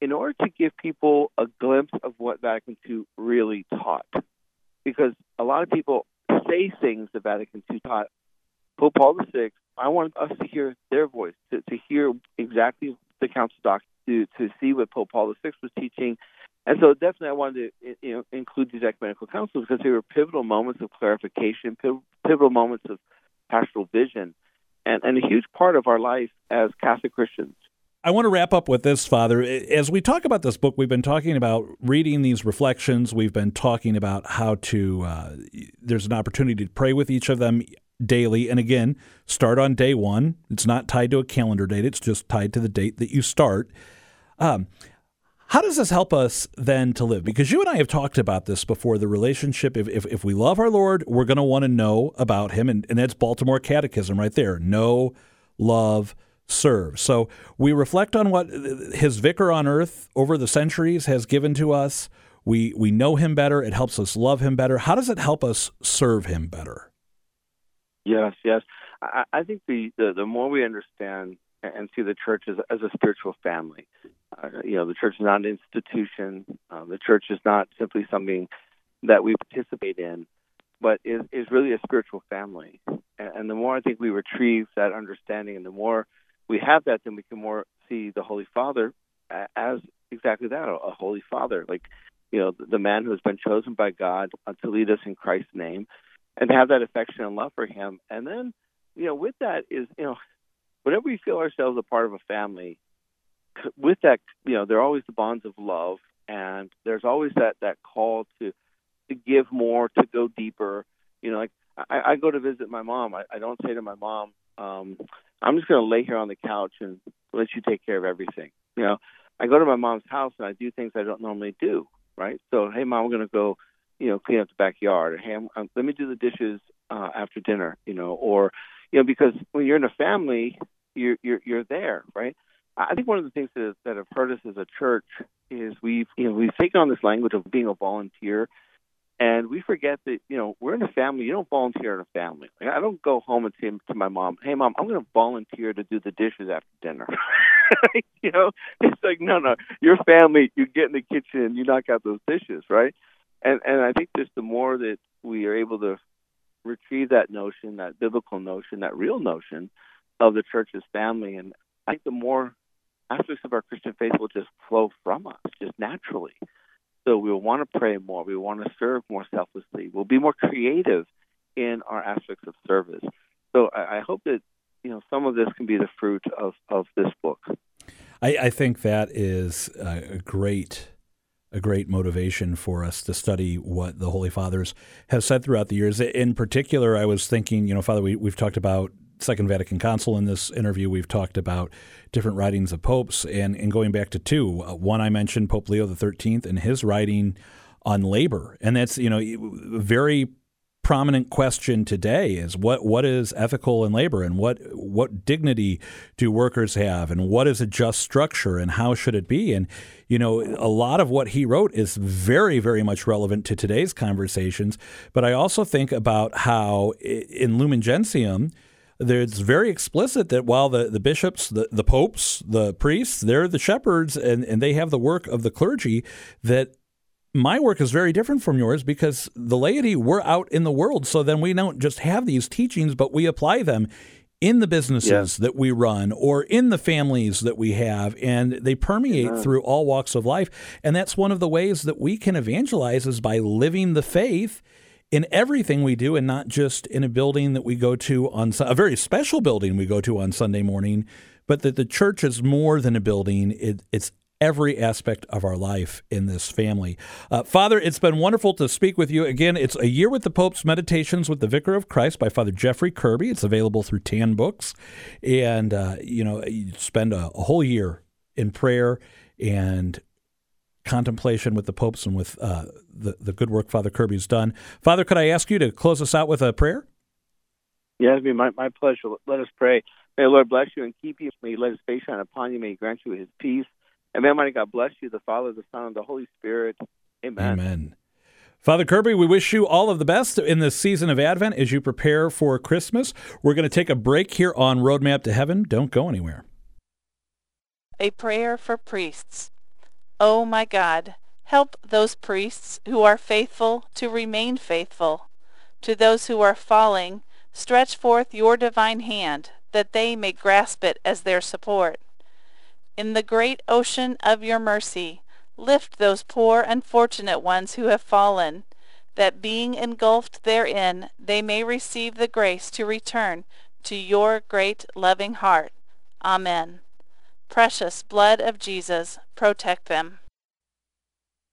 in 0.00 0.12
order 0.12 0.34
to 0.42 0.48
give 0.50 0.76
people 0.76 1.30
a 1.36 1.46
glimpse 1.60 1.92
of 2.02 2.14
what 2.18 2.40
Vatican 2.40 2.76
II 2.88 3.04
really 3.16 3.66
taught. 3.70 4.06
Because 4.84 5.12
a 5.38 5.44
lot 5.44 5.62
of 5.62 5.70
people 5.70 6.06
say 6.48 6.72
things 6.80 7.08
that 7.12 7.22
Vatican 7.22 7.62
II 7.70 7.80
taught. 7.80 8.06
Pope 8.78 8.94
Paul 8.94 9.18
VI, 9.32 9.50
I 9.76 9.88
want 9.88 10.16
us 10.16 10.30
to 10.40 10.46
hear 10.46 10.76
their 10.90 11.08
voice, 11.08 11.34
to, 11.50 11.62
to 11.68 11.78
hear 11.88 12.12
exactly 12.36 12.96
the 13.20 13.28
council 13.28 13.56
doc, 13.62 13.82
to, 14.06 14.26
to 14.38 14.48
see 14.60 14.72
what 14.72 14.90
Pope 14.90 15.10
Paul 15.10 15.34
VI 15.42 15.50
was 15.62 15.72
teaching. 15.78 16.16
And 16.64 16.78
so 16.80 16.94
definitely 16.94 17.28
I 17.28 17.32
wanted 17.32 17.72
to 17.82 17.96
you 18.02 18.16
know, 18.16 18.24
include 18.30 18.70
these 18.72 18.82
ecumenical 18.82 19.26
councils 19.26 19.66
because 19.68 19.82
they 19.82 19.90
were 19.90 20.02
pivotal 20.02 20.44
moments 20.44 20.80
of 20.80 20.90
clarification, 20.90 21.76
pivotal 22.24 22.50
moments 22.50 22.84
of 22.88 22.98
pastoral 23.50 23.88
vision 23.90 24.34
and, 24.86 25.02
and 25.02 25.18
a 25.18 25.26
huge 25.26 25.44
part 25.56 25.76
of 25.76 25.86
our 25.86 25.98
life 25.98 26.30
as 26.50 26.70
Catholic 26.80 27.12
Christians. 27.12 27.54
I 28.04 28.12
want 28.12 28.26
to 28.26 28.28
wrap 28.28 28.52
up 28.52 28.68
with 28.68 28.84
this, 28.84 29.06
Father. 29.06 29.42
As 29.42 29.90
we 29.90 30.00
talk 30.00 30.24
about 30.24 30.42
this 30.42 30.56
book, 30.56 30.74
we've 30.76 30.88
been 30.88 31.02
talking 31.02 31.36
about 31.36 31.66
reading 31.80 32.22
these 32.22 32.44
reflections. 32.44 33.12
We've 33.12 33.32
been 33.32 33.50
talking 33.50 33.96
about 33.96 34.24
how 34.24 34.54
to, 34.54 35.02
uh, 35.02 35.36
there's 35.82 36.06
an 36.06 36.12
opportunity 36.12 36.64
to 36.64 36.70
pray 36.70 36.92
with 36.92 37.10
each 37.10 37.28
of 37.28 37.40
them 37.40 37.60
daily. 38.04 38.48
And 38.48 38.60
again, 38.60 38.96
start 39.26 39.58
on 39.58 39.74
day 39.74 39.94
one. 39.94 40.36
It's 40.48 40.64
not 40.64 40.86
tied 40.86 41.10
to 41.10 41.18
a 41.18 41.24
calendar 41.24 41.66
date, 41.66 41.84
it's 41.84 41.98
just 41.98 42.28
tied 42.28 42.52
to 42.52 42.60
the 42.60 42.68
date 42.68 42.98
that 42.98 43.10
you 43.10 43.20
start. 43.20 43.68
Um, 44.38 44.68
how 45.48 45.60
does 45.60 45.76
this 45.76 45.90
help 45.90 46.12
us 46.12 46.46
then 46.56 46.92
to 46.92 47.04
live? 47.04 47.24
Because 47.24 47.50
you 47.50 47.58
and 47.60 47.68
I 47.68 47.78
have 47.78 47.88
talked 47.88 48.18
about 48.18 48.44
this 48.44 48.64
before 48.64 48.98
the 48.98 49.08
relationship. 49.08 49.76
If, 49.76 49.88
if, 49.88 50.06
if 50.06 50.22
we 50.22 50.34
love 50.34 50.60
our 50.60 50.70
Lord, 50.70 51.02
we're 51.08 51.24
going 51.24 51.38
to 51.38 51.42
want 51.42 51.64
to 51.64 51.68
know 51.68 52.12
about 52.16 52.52
him. 52.52 52.68
And, 52.68 52.86
and 52.88 52.98
that's 52.98 53.14
Baltimore 53.14 53.58
Catechism 53.58 54.20
right 54.20 54.32
there 54.32 54.60
know, 54.60 55.14
love, 55.56 56.14
serve. 56.48 56.98
So 56.98 57.28
we 57.56 57.72
reflect 57.72 58.16
on 58.16 58.30
what 58.30 58.48
his 58.48 59.18
vicar 59.18 59.52
on 59.52 59.66
earth 59.66 60.08
over 60.16 60.36
the 60.36 60.48
centuries 60.48 61.06
has 61.06 61.26
given 61.26 61.54
to 61.54 61.72
us. 61.72 62.08
We, 62.44 62.72
we 62.76 62.90
know 62.90 63.16
him 63.16 63.34
better. 63.34 63.62
It 63.62 63.74
helps 63.74 63.98
us 63.98 64.16
love 64.16 64.40
him 64.40 64.56
better. 64.56 64.78
How 64.78 64.94
does 64.94 65.08
it 65.08 65.18
help 65.18 65.44
us 65.44 65.70
serve 65.82 66.26
him 66.26 66.48
better? 66.48 66.90
Yes, 68.04 68.32
yes. 68.44 68.62
I, 69.02 69.24
I 69.32 69.42
think 69.42 69.62
the, 69.68 69.92
the, 69.98 70.12
the 70.16 70.26
more 70.26 70.48
we 70.48 70.64
understand 70.64 71.36
and 71.62 71.90
see 71.94 72.02
the 72.02 72.14
church 72.24 72.44
as, 72.48 72.56
as 72.70 72.80
a 72.82 72.90
spiritual 72.94 73.34
family. 73.42 73.86
Uh, 74.36 74.48
you 74.64 74.76
know, 74.76 74.86
the 74.86 74.94
church 74.94 75.14
is 75.18 75.24
not 75.24 75.44
an 75.44 75.58
institution. 75.74 76.44
Uh, 76.70 76.84
the 76.84 76.98
church 76.98 77.24
is 77.30 77.38
not 77.44 77.68
simply 77.78 78.06
something 78.10 78.48
that 79.02 79.22
we 79.22 79.34
participate 79.50 79.98
in, 79.98 80.26
but 80.80 81.00
is, 81.04 81.22
is 81.32 81.46
really 81.50 81.72
a 81.72 81.78
spiritual 81.84 82.22
family. 82.30 82.80
And, 82.86 83.00
and 83.18 83.50
the 83.50 83.54
more 83.54 83.76
I 83.76 83.80
think 83.80 84.00
we 84.00 84.10
retrieve 84.10 84.66
that 84.76 84.92
understanding, 84.92 85.56
and 85.56 85.66
the 85.66 85.70
more 85.70 86.06
we 86.48 86.58
have 86.58 86.84
that, 86.84 87.00
then 87.04 87.16
we 87.16 87.22
can 87.22 87.40
more 87.40 87.64
see 87.88 88.10
the 88.10 88.22
Holy 88.22 88.46
Father 88.54 88.92
as 89.30 89.78
exactly 90.10 90.48
that, 90.48 90.68
a, 90.68 90.90
Holy 90.90 91.22
Father, 91.30 91.64
like 91.68 91.82
you 92.30 92.40
know, 92.40 92.52
the, 92.58 92.78
man 92.78 93.04
who 93.04 93.10
has 93.10 93.20
been 93.20 93.38
chosen 93.38 93.72
by 93.72 93.90
God 93.90 94.30
to 94.62 94.70
lead 94.70 94.90
us 94.90 94.98
in 95.06 95.14
Christ's 95.14 95.48
name, 95.54 95.86
and 96.36 96.50
have 96.50 96.68
that 96.68 96.82
affection 96.82 97.24
and 97.24 97.36
love 97.36 97.52
for 97.54 97.66
Him. 97.66 98.00
And 98.10 98.26
then, 98.26 98.52
you 98.94 99.06
know, 99.06 99.14
with 99.14 99.34
that 99.40 99.64
is 99.70 99.86
you 99.96 100.04
know 100.04 100.16
whenever 100.82 101.02
we 101.04 101.18
feel 101.24 101.38
ourselves 101.38 101.78
a 101.78 101.82
part 101.82 102.06
of 102.06 102.12
a 102.12 102.18
family, 102.26 102.78
with 103.76 103.98
that, 104.02 104.20
you 104.44 104.54
know, 104.54 104.64
there 104.64 104.78
are 104.78 104.82
always 104.82 105.04
the 105.06 105.12
bonds 105.12 105.44
of 105.44 105.52
love, 105.58 105.98
and 106.28 106.70
there's 106.84 107.04
always 107.04 107.32
that 107.36 107.56
that 107.60 107.78
call 107.82 108.26
to 108.40 108.52
to 109.08 109.14
give 109.14 109.46
more, 109.50 109.88
to 109.90 110.04
go 110.12 110.28
deeper. 110.28 110.84
You 111.22 111.32
know, 111.32 111.38
like 111.38 111.52
I, 111.90 112.12
I 112.12 112.16
go 112.16 112.30
to 112.30 112.40
visit 112.40 112.68
my 112.68 112.82
mom. 112.82 113.14
I, 113.14 113.24
I 113.32 113.38
don't 113.38 113.60
say 113.66 113.74
to 113.74 113.82
my 113.82 113.94
mom, 113.94 114.32
um, 114.56 114.96
"I'm 115.42 115.56
just 115.56 115.68
going 115.68 115.80
to 115.80 115.86
lay 115.86 116.04
here 116.04 116.16
on 116.16 116.28
the 116.28 116.36
couch 116.36 116.72
and 116.80 117.00
let 117.32 117.48
you 117.54 117.62
take 117.66 117.84
care 117.84 117.96
of 117.96 118.04
everything." 118.04 118.50
You 118.76 118.84
know, 118.84 118.96
I 119.40 119.46
go 119.46 119.58
to 119.58 119.64
my 119.64 119.76
mom's 119.76 120.04
house 120.08 120.32
and 120.38 120.46
I 120.46 120.52
do 120.52 120.70
things 120.70 120.92
I 120.94 121.02
don't 121.02 121.20
normally 121.20 121.54
do. 121.60 121.86
Right? 122.16 122.40
So, 122.50 122.70
hey, 122.74 122.82
mom, 122.82 123.04
we're 123.04 123.16
going 123.16 123.28
to 123.28 123.32
go, 123.32 123.56
you 124.00 124.08
know, 124.08 124.18
clean 124.18 124.40
up 124.40 124.48
the 124.48 124.54
backyard. 124.58 125.14
Or, 125.14 125.18
hey, 125.18 125.34
I'm, 125.34 125.48
I'm, 125.54 125.70
let 125.76 125.84
me 125.84 125.92
do 125.92 126.08
the 126.08 126.16
dishes 126.16 126.60
uh, 126.90 127.10
after 127.14 127.40
dinner. 127.40 127.76
You 127.86 127.94
know, 127.94 128.12
or 128.12 128.52
you 128.92 128.98
know, 128.98 129.04
because 129.04 129.34
when 129.52 129.66
you're 129.66 129.76
in 129.76 129.84
a 129.84 129.90
family, 129.90 130.58
you're 130.94 131.16
you're 131.22 131.40
you're 131.44 131.64
there, 131.64 132.04
right? 132.14 132.36
I 132.76 132.94
think 132.94 133.08
one 133.08 133.18
of 133.18 133.24
the 133.24 133.30
things 133.30 133.50
that, 133.54 133.74
that 133.84 133.96
have 133.96 134.06
hurt 134.12 134.30
us 134.30 134.38
as 134.48 134.56
a 134.56 134.66
church 134.78 135.04
is 135.50 135.74
we've 135.82 136.06
you 136.16 136.24
know 136.24 136.32
we've 136.32 136.56
taken 136.60 136.80
on 136.80 136.88
this 136.88 137.02
language 137.02 137.34
of 137.34 137.50
being 137.50 137.66
a 137.66 137.74
volunteer, 137.74 138.48
and 139.20 139.48
we 139.48 139.60
forget 139.60 139.98
that 140.06 140.18
you 140.28 140.36
know 140.36 140.56
we're 140.60 140.74
in 140.74 140.82
a 140.82 140.88
family. 140.88 141.24
You 141.24 141.32
don't 141.32 141.48
volunteer 141.48 141.94
in 141.94 142.00
a 142.00 142.06
family. 142.12 142.48
Like, 142.60 142.70
I 142.70 142.80
don't 142.80 143.00
go 143.02 143.20
home 143.20 143.44
and 143.44 143.54
say 143.60 143.70
to 143.70 143.94
my 143.94 144.08
mom, 144.08 144.36
"Hey, 144.42 144.54
mom, 144.54 144.74
I'm 144.78 144.86
going 144.86 145.00
to 145.00 145.06
volunteer 145.12 145.72
to 145.72 145.82
do 145.82 146.00
the 146.00 146.12
dishes 146.12 146.48
after 146.50 146.68
dinner." 146.82 147.06
you 148.22 148.30
know, 148.30 148.50
it's 148.80 149.02
like 149.02 149.20
no, 149.20 149.38
no, 149.38 149.56
your 149.80 149.96
family. 149.98 150.52
You 150.56 150.66
get 150.66 150.84
in 150.86 150.92
the 150.92 151.02
kitchen 151.02 151.42
and 151.42 151.56
you 151.56 151.64
knock 151.64 151.88
out 151.88 152.04
those 152.04 152.20
dishes, 152.26 152.64
right? 152.70 152.94
And 153.42 153.60
and 153.64 153.80
I 153.80 153.92
think 153.92 154.10
just 154.16 154.30
the 154.34 154.42
more 154.42 154.78
that 154.78 154.98
we 155.22 155.46
are 155.46 155.56
able 155.56 155.80
to 155.80 155.96
retrieve 156.64 157.10
that 157.10 157.30
notion, 157.30 157.76
that 157.76 157.98
biblical 157.98 158.40
notion, 158.40 158.80
that 158.80 158.96
real 158.96 159.18
notion, 159.18 159.70
of 160.20 160.34
the 160.34 160.42
church's 160.50 160.82
family. 160.92 161.36
And 161.36 161.54
I 161.86 161.92
think 161.92 162.04
the 162.04 162.10
more 162.10 162.54
aspects 163.10 163.42
of 163.44 163.52
our 163.52 163.62
Christian 163.62 163.94
faith 163.98 164.12
will 164.18 164.28
just 164.28 164.48
flow 164.68 164.90
from 165.02 165.26
us, 165.26 165.40
just 165.60 165.72
naturally. 165.78 166.34
So 167.08 167.16
we'll 167.16 167.40
want 167.40 167.62
to 167.62 167.78
pray 167.78 167.96
more. 167.96 168.22
We 168.22 168.36
want 168.36 168.62
to 168.62 168.70
serve 168.78 169.02
more 169.08 169.24
selflessly. 169.34 169.88
We'll 169.90 170.04
be 170.04 170.18
more 170.18 170.34
creative 170.34 171.06
in 171.56 171.80
our 171.88 172.02
aspects 172.02 172.46
of 172.46 172.52
service. 172.66 173.00
So 173.56 173.70
I, 173.74 173.96
I 173.96 174.00
hope 174.06 174.20
that 174.26 174.40
you 174.84 174.90
know 174.90 175.00
some 175.08 175.24
of 175.24 175.34
this 175.34 175.48
can 175.56 175.64
be 175.64 175.78
the 175.78 175.88
fruit 175.98 176.22
of, 176.38 176.52
of 176.68 176.84
this 176.96 177.10
book. 177.22 177.38
I, 178.20 178.36
I 178.36 178.50
think 178.50 178.82
that 178.82 179.08
is 179.10 179.70
a 179.80 180.18
great 180.18 180.88
a 181.50 181.60
great 181.60 181.88
motivation 181.88 182.54
for 182.54 182.84
us 182.84 183.02
to 183.04 183.14
study 183.14 183.56
what 183.56 183.98
the 183.98 184.10
Holy 184.10 184.28
Fathers 184.28 184.74
have 185.08 185.24
said 185.24 185.42
throughout 185.42 185.68
the 185.68 185.76
years. 185.76 185.98
In 185.98 186.34
particular, 186.34 186.94
I 186.94 187.06
was 187.06 187.26
thinking, 187.26 187.66
you 187.66 187.72
know, 187.72 187.80
Father, 187.80 188.02
we, 188.02 188.16
we've 188.16 188.36
talked 188.36 188.58
about 188.58 188.92
Second 189.20 189.48
Vatican 189.48 189.78
Council 189.78 190.16
in 190.16 190.24
this 190.24 190.50
interview. 190.50 190.88
We've 190.90 191.08
talked 191.08 191.36
about 191.36 191.72
different 192.12 192.36
writings 192.36 192.72
of 192.72 192.82
popes, 192.82 193.24
and, 193.24 193.56
and 193.56 193.70
going 193.70 193.92
back 193.92 194.10
to 194.10 194.18
two. 194.18 194.62
Uh, 194.62 194.74
one 194.74 195.00
I 195.00 195.08
mentioned, 195.08 195.50
Pope 195.50 195.68
Leo 195.68 195.86
XIII, 195.86 196.40
and 196.44 196.58
his 196.60 196.84
writing 196.84 197.36
on 197.82 198.02
labor, 198.02 198.56
and 198.60 198.76
that's 198.76 198.98
you 198.98 199.10
know 199.10 199.20
very 199.78 200.28
prominent 200.88 201.28
question 201.28 201.84
today 201.84 202.32
is 202.32 202.56
what 202.56 202.82
what 202.82 203.04
is 203.04 203.34
ethical 203.36 203.84
in 203.84 203.92
labor 203.92 204.22
and 204.22 204.38
what 204.38 204.58
what 204.72 205.26
dignity 205.26 205.78
do 206.16 206.30
workers 206.32 206.76
have 206.76 207.10
and 207.10 207.28
what 207.28 207.46
is 207.46 207.60
a 207.60 207.66
just 207.66 208.00
structure 208.00 208.56
and 208.56 208.70
how 208.70 208.94
should 208.94 209.14
it 209.14 209.28
be 209.28 209.52
and 209.52 209.66
you 210.06 210.18
know 210.18 210.40
a 210.56 210.66
lot 210.66 210.98
of 210.98 211.10
what 211.10 211.28
he 211.28 211.44
wrote 211.44 211.70
is 211.74 211.96
very 211.96 212.58
very 212.58 212.82
much 212.82 213.06
relevant 213.06 213.44
to 213.44 213.54
today's 213.54 213.92
conversations 213.92 214.78
but 215.12 215.26
I 215.26 215.32
also 215.34 215.62
think 215.62 215.92
about 215.92 216.34
how 216.38 216.92
in 217.02 217.58
Lumen 217.58 217.82
Gentium 217.82 218.50
it's 219.00 219.38
very 219.38 219.70
explicit 219.70 220.28
that 220.30 220.44
while 220.44 220.68
the, 220.68 220.88
the 220.88 221.00
bishops, 221.00 221.48
the, 221.48 221.68
the 221.70 221.84
popes, 221.84 222.42
the 222.46 222.74
priests, 222.74 223.20
they're 223.20 223.48
the 223.48 223.58
shepherds 223.58 224.16
and, 224.16 224.44
and 224.44 224.60
they 224.60 224.72
have 224.72 224.90
the 224.90 224.98
work 224.98 225.26
of 225.26 225.42
the 225.42 225.50
clergy, 225.50 226.04
that 226.42 226.76
my 227.34 227.60
work 227.60 227.80
is 227.80 227.90
very 227.90 228.12
different 228.12 228.42
from 228.42 228.58
yours 228.58 228.82
because 228.82 229.28
the 229.36 229.56
laity, 229.56 229.94
we're 229.94 230.22
out 230.22 230.48
in 230.50 230.64
the 230.64 230.72
world. 230.72 231.06
So 231.06 231.22
then 231.22 231.40
we 231.40 231.52
don't 231.52 231.78
just 231.78 232.00
have 232.00 232.26
these 232.26 232.48
teachings, 232.48 232.94
but 232.94 233.12
we 233.12 233.26
apply 233.26 233.62
them 233.62 233.88
in 234.40 234.60
the 234.60 234.66
businesses 234.68 235.36
that 235.38 235.56
we 235.56 235.70
run 235.70 236.12
or 236.12 236.42
in 236.44 236.68
the 236.68 236.78
families 236.78 237.40
that 237.40 237.58
we 237.58 237.72
have 237.72 238.16
and 238.22 238.52
they 238.52 238.74
permeate 238.74 239.36
through 239.42 239.60
all 239.62 239.84
walks 239.84 240.14
of 240.14 240.24
life. 240.24 240.78
And 240.82 240.94
that's 240.94 241.16
one 241.16 241.32
of 241.32 241.40
the 241.40 241.48
ways 241.48 241.82
that 241.82 242.00
we 242.00 242.16
can 242.16 242.36
evangelize 242.36 243.06
is 243.06 243.20
by 243.20 243.38
living 243.38 243.94
the 243.94 244.02
faith 244.02 244.62
in 245.10 245.26
everything 245.30 245.82
we 245.82 245.96
do 245.96 246.16
and 246.16 246.26
not 246.26 246.48
just 246.48 246.86
in 246.88 247.02
a 247.02 247.08
building 247.08 247.54
that 247.54 247.64
we 247.64 247.74
go 247.74 247.96
to 247.96 248.30
on 248.30 248.52
a 248.60 248.74
very 248.74 248.96
special 248.96 249.40
building 249.40 249.76
we 249.76 249.86
go 249.86 250.00
to 250.00 250.18
on 250.18 250.32
Sunday 250.32 250.62
morning 250.62 251.06
but 251.46 251.62
that 251.62 251.76
the 251.76 251.84
church 251.84 252.22
is 252.22 252.42
more 252.42 252.80
than 252.80 252.94
a 252.94 253.00
building 253.00 253.54
it, 253.58 253.82
it's 253.92 254.12
every 254.40 254.78
aspect 254.78 255.26
of 255.30 255.44
our 255.44 255.56
life 255.56 256.02
in 256.10 256.26
this 256.26 256.50
family. 256.50 256.96
Uh, 257.30 257.42
Father, 257.42 257.78
it's 257.78 257.98
been 257.98 258.18
wonderful 258.18 258.54
to 258.54 258.68
speak 258.68 258.96
with 258.96 259.10
you. 259.10 259.24
Again, 259.24 259.56
it's 259.56 259.76
A 259.76 259.88
Year 259.88 260.08
with 260.08 260.22
the 260.22 260.30
Pope's 260.30 260.64
Meditations 260.64 261.28
with 261.28 261.40
the 261.40 261.46
Vicar 261.46 261.74
of 261.74 261.88
Christ 261.88 262.18
by 262.18 262.28
Father 262.28 262.52
Jeffrey 262.52 262.90
Kirby. 262.90 263.30
It's 263.30 263.42
available 263.42 263.82
through 263.82 264.00
Tan 264.00 264.34
Books. 264.34 264.74
And, 265.22 265.74
uh, 265.74 265.96
you 266.02 266.24
know, 266.24 266.44
you 266.44 266.72
spend 266.76 267.12
a, 267.12 267.30
a, 267.34 267.42
whole 267.42 267.64
year 267.64 268.02
in 268.36 268.50
prayer 268.50 268.98
and 269.40 270.00
contemplation 270.88 271.54
with 271.54 271.66
the 271.66 271.72
popes 271.72 272.06
and 272.06 272.16
with 272.16 272.38
uh, 272.40 272.64
the, 272.92 273.16
the 273.20 273.32
good 273.32 273.50
work 273.50 273.70
Father 273.70 273.90
Kirby's 273.90 274.26
done. 274.26 274.54
Father, 274.82 275.04
could 275.04 275.18
I 275.18 275.26
ask 275.26 275.50
you 275.50 275.58
to 275.58 275.70
close 275.70 276.02
us 276.02 276.14
out 276.14 276.28
with 276.28 276.42
a 276.42 276.52
prayer? 276.52 276.86
Yeah, 277.98 278.12
it'd 278.12 278.24
be 278.24 278.32
my, 278.32 278.50
my 278.56 278.68
pleasure. 278.70 279.08
Let 279.26 279.40
us 279.40 279.48
pray. 279.56 279.82
May 280.16 280.24
the 280.24 280.28
Lord 280.28 280.48
bless 280.48 280.68
you 280.76 280.84
and 280.84 280.94
keep 281.02 281.20
you. 281.20 281.30
May 281.42 281.50
he 281.50 281.56
let 281.56 281.70
his 281.70 281.80
face 281.86 282.02
shine 282.04 282.20
upon 282.20 282.52
you. 282.52 282.58
May 282.58 282.70
he 282.70 282.74
grant 282.74 283.00
you 283.04 283.12
his 283.12 283.28
peace 283.38 283.66
and 284.14 284.22
may 284.22 284.30
Almighty 284.30 284.52
God 284.52 284.72
bless 284.72 284.90
you, 285.00 285.10
the 285.10 285.20
Father, 285.20 285.52
the 285.52 285.64
Son, 285.70 285.86
and 285.86 285.96
the 285.96 286.02
Holy 286.02 286.26
Spirit. 286.38 286.76
Amen. 287.24 287.52
Amen. 287.52 287.96
Father 288.58 288.84
Kirby, 288.84 289.14
we 289.14 289.26
wish 289.26 289.52
you 289.52 289.66
all 289.66 289.90
of 289.90 289.98
the 289.98 290.04
best 290.04 290.38
in 290.38 290.58
this 290.58 290.74
season 290.74 291.10
of 291.10 291.20
Advent 291.20 291.54
as 291.54 291.70
you 291.70 291.80
prepare 291.80 292.28
for 292.28 292.58
Christmas. 292.58 293.14
We're 293.42 293.54
going 293.54 293.62
to 293.62 293.68
take 293.68 293.88
a 293.88 293.94
break 293.94 294.34
here 294.34 294.52
on 294.56 294.80
Roadmap 294.80 295.22
to 295.24 295.32
Heaven. 295.32 295.64
Don't 295.68 295.92
go 295.92 296.08
anywhere. 296.08 296.44
A 298.00 298.10
prayer 298.10 298.56
for 298.56 298.76
priests. 298.76 299.52
Oh 300.20 300.44
my 300.44 300.64
God, 300.64 301.14
help 301.44 301.76
those 301.86 302.14
priests 302.14 302.80
who 302.86 303.02
are 303.02 303.18
faithful 303.18 303.84
to 303.94 304.08
remain 304.08 304.56
faithful. 304.56 305.28
To 305.82 305.94
those 305.94 306.26
who 306.26 306.40
are 306.40 306.54
falling, 306.54 307.22
stretch 307.52 307.96
forth 307.96 308.34
your 308.34 308.56
divine 308.56 309.00
hand 309.00 309.50
that 309.72 309.92
they 309.92 310.16
may 310.16 310.32
grasp 310.32 310.82
it 310.82 310.98
as 311.04 311.22
their 311.22 311.40
support. 311.40 312.00
In 312.96 313.12
the 313.12 313.22
great 313.22 313.62
ocean 313.68 314.16
of 314.20 314.42
your 314.42 314.58
mercy, 314.58 315.22
lift 315.56 315.98
those 315.98 316.22
poor 316.22 316.62
unfortunate 316.62 317.40
ones 317.40 317.74
who 317.74 317.84
have 317.84 318.02
fallen, 318.02 318.64
that 319.14 319.42
being 319.42 319.74
engulfed 319.74 320.42
therein 320.44 321.10
they 321.18 321.42
may 321.42 321.62
receive 321.62 322.14
the 322.14 322.28
grace 322.28 322.70
to 322.72 322.86
return 322.86 323.44
to 323.84 323.94
your 323.94 324.42
great 324.48 324.84
loving 324.94 325.34
heart. 325.34 325.72
Amen. 326.24 326.80
Precious 327.48 328.02
blood 328.02 328.40
of 328.40 328.58
Jesus, 328.58 329.18
protect 329.34 329.86
them. 329.86 330.18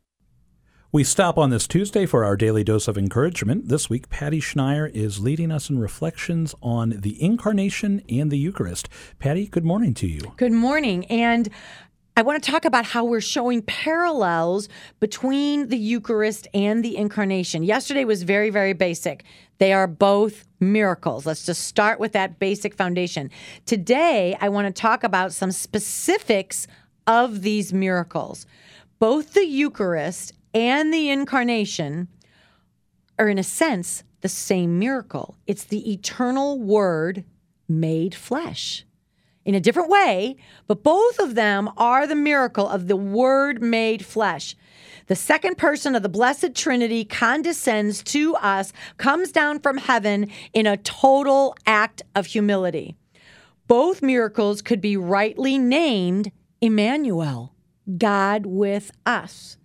We 0.92 1.04
stop 1.04 1.36
on 1.40 1.50
this 1.50 1.68
Tuesday 1.68 2.06
for 2.06 2.24
our 2.24 2.38
daily 2.38 2.64
dose 2.64 2.88
of 2.88 2.96
encouragement. 2.96 3.70
This 3.70 3.90
week, 3.90 4.08
Patty 4.08 4.40
Schneier 4.40 4.88
is 4.94 5.20
leading 5.20 5.52
us 5.52 5.72
in 5.72 5.80
reflections 5.80 6.54
on 6.62 6.92
the 7.00 7.20
Incarnation 7.20 8.04
and 8.08 8.30
the 8.30 8.38
Eucharist. 8.38 8.88
Patty, 9.18 9.48
good 9.48 9.66
morning 9.66 9.96
to 9.96 10.06
you. 10.06 10.34
Good 10.38 10.52
morning. 10.52 11.06
And 11.08 11.50
I 12.16 12.22
want 12.22 12.44
to 12.44 12.52
talk 12.52 12.66
about 12.66 12.86
how 12.86 13.04
we're 13.04 13.20
showing 13.20 13.64
parallels 13.64 14.70
between 15.00 15.70
the 15.70 15.78
Eucharist 15.80 16.48
and 16.54 16.86
the 16.86 16.98
Incarnation. 16.98 17.64
Yesterday 17.64 18.06
was 18.06 18.22
very, 18.22 18.52
very 18.52 18.74
basic. 18.74 19.24
They 19.58 19.74
are 19.74 19.88
both 19.88 20.46
miracles. 20.60 21.26
Let's 21.26 21.48
just 21.48 21.64
start 21.64 22.00
with 22.00 22.12
that 22.12 22.38
basic 22.38 22.76
foundation. 22.76 23.32
Today, 23.66 24.38
I 24.40 24.50
want 24.50 24.68
to 24.68 24.82
talk 24.82 25.04
about 25.04 25.34
some 25.34 25.52
specifics 25.52 26.68
of 27.10 27.42
these 27.42 27.74
miracles. 27.74 28.46
Both 29.00 29.34
the 29.34 29.46
Eucharist 29.46 30.32
and 30.54 30.94
the 30.94 31.10
incarnation 31.10 32.08
are, 33.18 33.28
in 33.28 33.40
a 33.40 33.44
sense, 33.44 34.04
the 34.22 34.30
same 34.30 34.78
miracle. 34.78 35.36
It's 35.48 35.64
the 35.64 35.92
eternal 35.92 36.60
word 36.60 37.24
made 37.68 38.14
flesh 38.14 38.86
in 39.44 39.56
a 39.56 39.60
different 39.60 39.90
way, 39.90 40.36
but 40.68 40.84
both 40.84 41.18
of 41.18 41.34
them 41.34 41.72
are 41.78 42.06
the 42.06 42.16
miracle 42.16 42.70
of 42.70 42.88
the 42.88 42.96
word 42.96 43.60
made 43.60 44.06
flesh. 44.06 44.56
The 45.08 45.16
second 45.16 45.58
person 45.58 45.96
of 45.96 46.04
the 46.04 46.10
Blessed 46.10 46.54
Trinity 46.54 47.06
condescends 47.06 48.04
to 48.04 48.36
us, 48.36 48.72
comes 48.98 49.32
down 49.32 49.62
from 49.62 49.78
heaven 49.78 50.30
in 50.54 50.68
a 50.68 50.78
total 50.78 51.56
act 51.66 52.04
of 52.14 52.28
humility. 52.28 52.96
Both 53.68 54.04
miracles 54.04 54.62
could 54.62 54.82
be 54.82 54.96
rightly 54.96 55.58
named 55.58 56.32
Emmanuel, 56.62 57.54
God 57.98 58.46
with 58.46 58.92
us. 59.06 59.58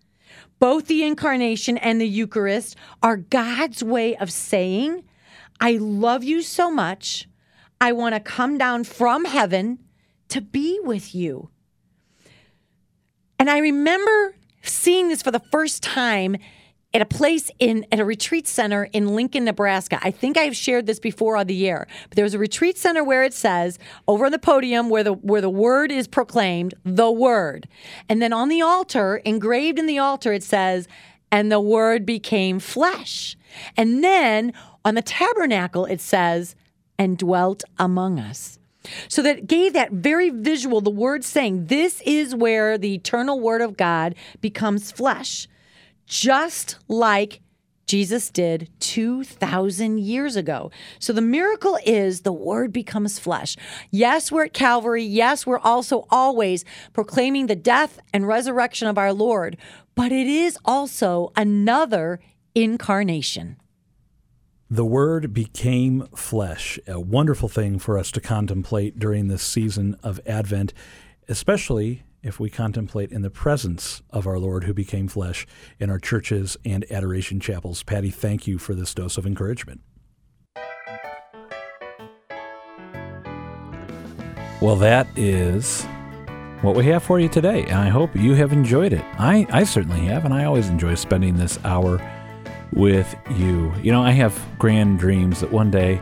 Both 0.59 0.87
the 0.87 1.05
incarnation 1.05 1.77
and 1.77 2.01
the 2.01 2.09
Eucharist 2.09 2.77
are 3.03 3.17
God's 3.17 3.83
way 3.83 4.17
of 4.17 4.33
saying, 4.33 5.05
I 5.61 5.73
love 5.73 6.25
you 6.25 6.43
so 6.43 6.71
much. 6.71 7.29
I 7.81 7.93
want 7.93 8.15
to 8.15 8.21
come 8.21 8.57
down 8.57 8.85
from 8.85 9.25
heaven 9.25 9.79
to 10.29 10.41
be 10.41 10.81
with 10.83 11.15
you. 11.15 11.51
And 13.39 13.51
I 13.51 13.59
remember 13.59 14.37
seeing 14.63 15.09
this 15.09 15.23
for 15.23 15.31
the 15.31 15.43
first 15.53 15.83
time 15.83 16.37
at 16.95 17.03
a 17.03 17.07
place 17.07 17.51
in 17.59 17.85
at 17.91 17.99
a 17.99 18.05
retreat 18.05 18.47
center 18.47 18.85
in 18.93 19.09
Lincoln, 19.15 19.45
Nebraska. 19.45 19.99
I 20.03 20.13
think 20.13 20.39
I've 20.39 20.57
shared 20.57 20.87
this 20.87 21.01
before 21.01 21.37
on 21.37 21.49
the 21.49 21.69
air. 21.69 21.87
But 22.09 22.17
there's 22.17 22.35
a 22.35 22.39
retreat 22.39 22.79
center 22.79 23.03
where 23.03 23.25
it 23.25 23.35
says 23.35 23.79
over 24.07 24.25
on 24.27 24.33
the 24.33 24.39
podium 24.39 24.89
where 24.89 25.03
the 25.03 25.13
where 25.13 25.41
the 25.41 25.51
word 25.51 25.91
is 25.91 26.07
proclaimed, 26.07 26.75
the 26.85 27.11
word. 27.11 27.69
And 28.09 28.23
then 28.23 28.33
on 28.33 28.49
the 28.49 28.63
altar, 28.63 29.17
engraved 29.25 29.79
in 29.79 29.87
the 29.87 29.99
altar 29.99 30.33
it 30.33 30.45
says, 30.45 30.87
and 31.33 31.51
the 31.51 31.61
word 31.61 32.07
became 32.07 32.61
flesh. 32.61 33.37
And 33.77 34.05
then 34.05 34.53
on 34.85 34.95
the 34.95 35.03
tabernacle 35.03 35.87
it 35.87 36.01
says, 36.01 36.55
and 36.97 37.19
dwelt 37.19 37.65
among 37.77 38.21
us. 38.21 38.61
So 39.09 39.23
that 39.23 39.47
gave 39.47 39.73
that 39.73 39.91
very 39.91 40.31
visual, 40.31 40.81
the 40.81 40.91
word 40.91 41.25
saying, 41.25 41.67
This 41.67 42.03
is 42.03 42.35
where 42.35 42.79
the 42.79 42.95
eternal 42.95 43.41
word 43.41 43.63
of 43.63 43.77
God 43.77 44.15
becomes 44.41 44.93
flesh 44.93 45.49
just 46.07 46.79
like 46.89 47.41
Jesus 47.87 48.31
did 48.31 48.71
2,000 48.81 50.01
years 50.01 50.37
ago. 50.37 50.71
So 50.99 51.13
the 51.13 51.21
miracle 51.21 51.79
is 51.85 52.23
the 52.23 52.33
word 52.33 52.73
becomes 52.73 53.19
flesh. 53.19 53.57
Yes, 53.91 54.33
we're 54.33 54.47
at 54.47 54.55
Calvary. 54.55 55.05
Yes, 55.05 55.47
we're 55.47 55.59
also 55.59 56.07
always 56.11 56.65
proclaiming 56.93 57.47
the 57.47 57.57
death 57.57 57.99
and 58.13 58.27
resurrection 58.27 58.89
of 58.89 58.97
our 58.97 59.13
Lord. 59.13 59.57
But 59.95 60.13
it 60.13 60.27
is 60.27 60.59
also 60.65 61.33
another 61.37 62.21
incarnation. 62.55 63.57
The 64.71 64.85
Word 64.85 65.33
became 65.35 66.09
flesh, 66.17 66.81
a 66.89 66.99
wonderful 66.99 67.49
thing 67.49 67.79
for 67.79 67.99
us 67.99 68.11
to 68.13 68.21
contemplate 68.21 68.99
during 68.99 69.29
this 69.29 69.43
season 69.43 69.97
of 70.03 70.21
Advent, 70.27 70.73
especially 71.29 72.03
if 72.25 72.41
we 72.41 72.49
contemplate 72.51 73.13
in 73.13 73.23
the 73.23 73.31
presence 73.31 74.03
of 74.11 74.27
our 74.27 74.39
Lord 74.39 74.65
who 74.65 74.75
became 74.75 75.07
flesh 75.07 75.47
in 75.79 75.91
our 75.91 75.99
churches 75.99 76.57
and 76.65 76.91
adoration 76.91 77.39
chapels. 77.39 77.83
Patty, 77.83 78.11
thank 78.11 78.47
you 78.47 78.59
for 78.59 78.75
this 78.75 78.95
dose 78.95 79.19
of 79.19 79.27
encouragement. 79.27 79.83
Well, 84.61 84.77
that 84.77 85.07
is 85.15 85.85
what 86.63 86.75
we 86.75 86.87
have 86.87 87.03
for 87.03 87.21
you 87.21 87.29
today, 87.29 87.65
and 87.65 87.75
I 87.75 87.91
hope 87.91 88.17
you 88.17 88.33
have 88.35 88.51
enjoyed 88.51 88.95
it. 88.95 89.05
I, 89.19 89.47
I 89.51 89.65
certainly 89.65 90.01
have, 90.07 90.25
and 90.25 90.33
I 90.33 90.45
always 90.45 90.71
enjoy 90.71 90.95
spending 90.95 91.37
this 91.37 91.59
hour 91.65 92.01
with 92.73 93.15
you. 93.37 93.71
You 93.83 93.93
know, 93.93 94.03
I 94.03 94.13
have 94.13 94.43
grand 94.59 94.99
dreams 94.99 95.41
that 95.41 95.53
one 95.53 95.71
day 95.71 96.01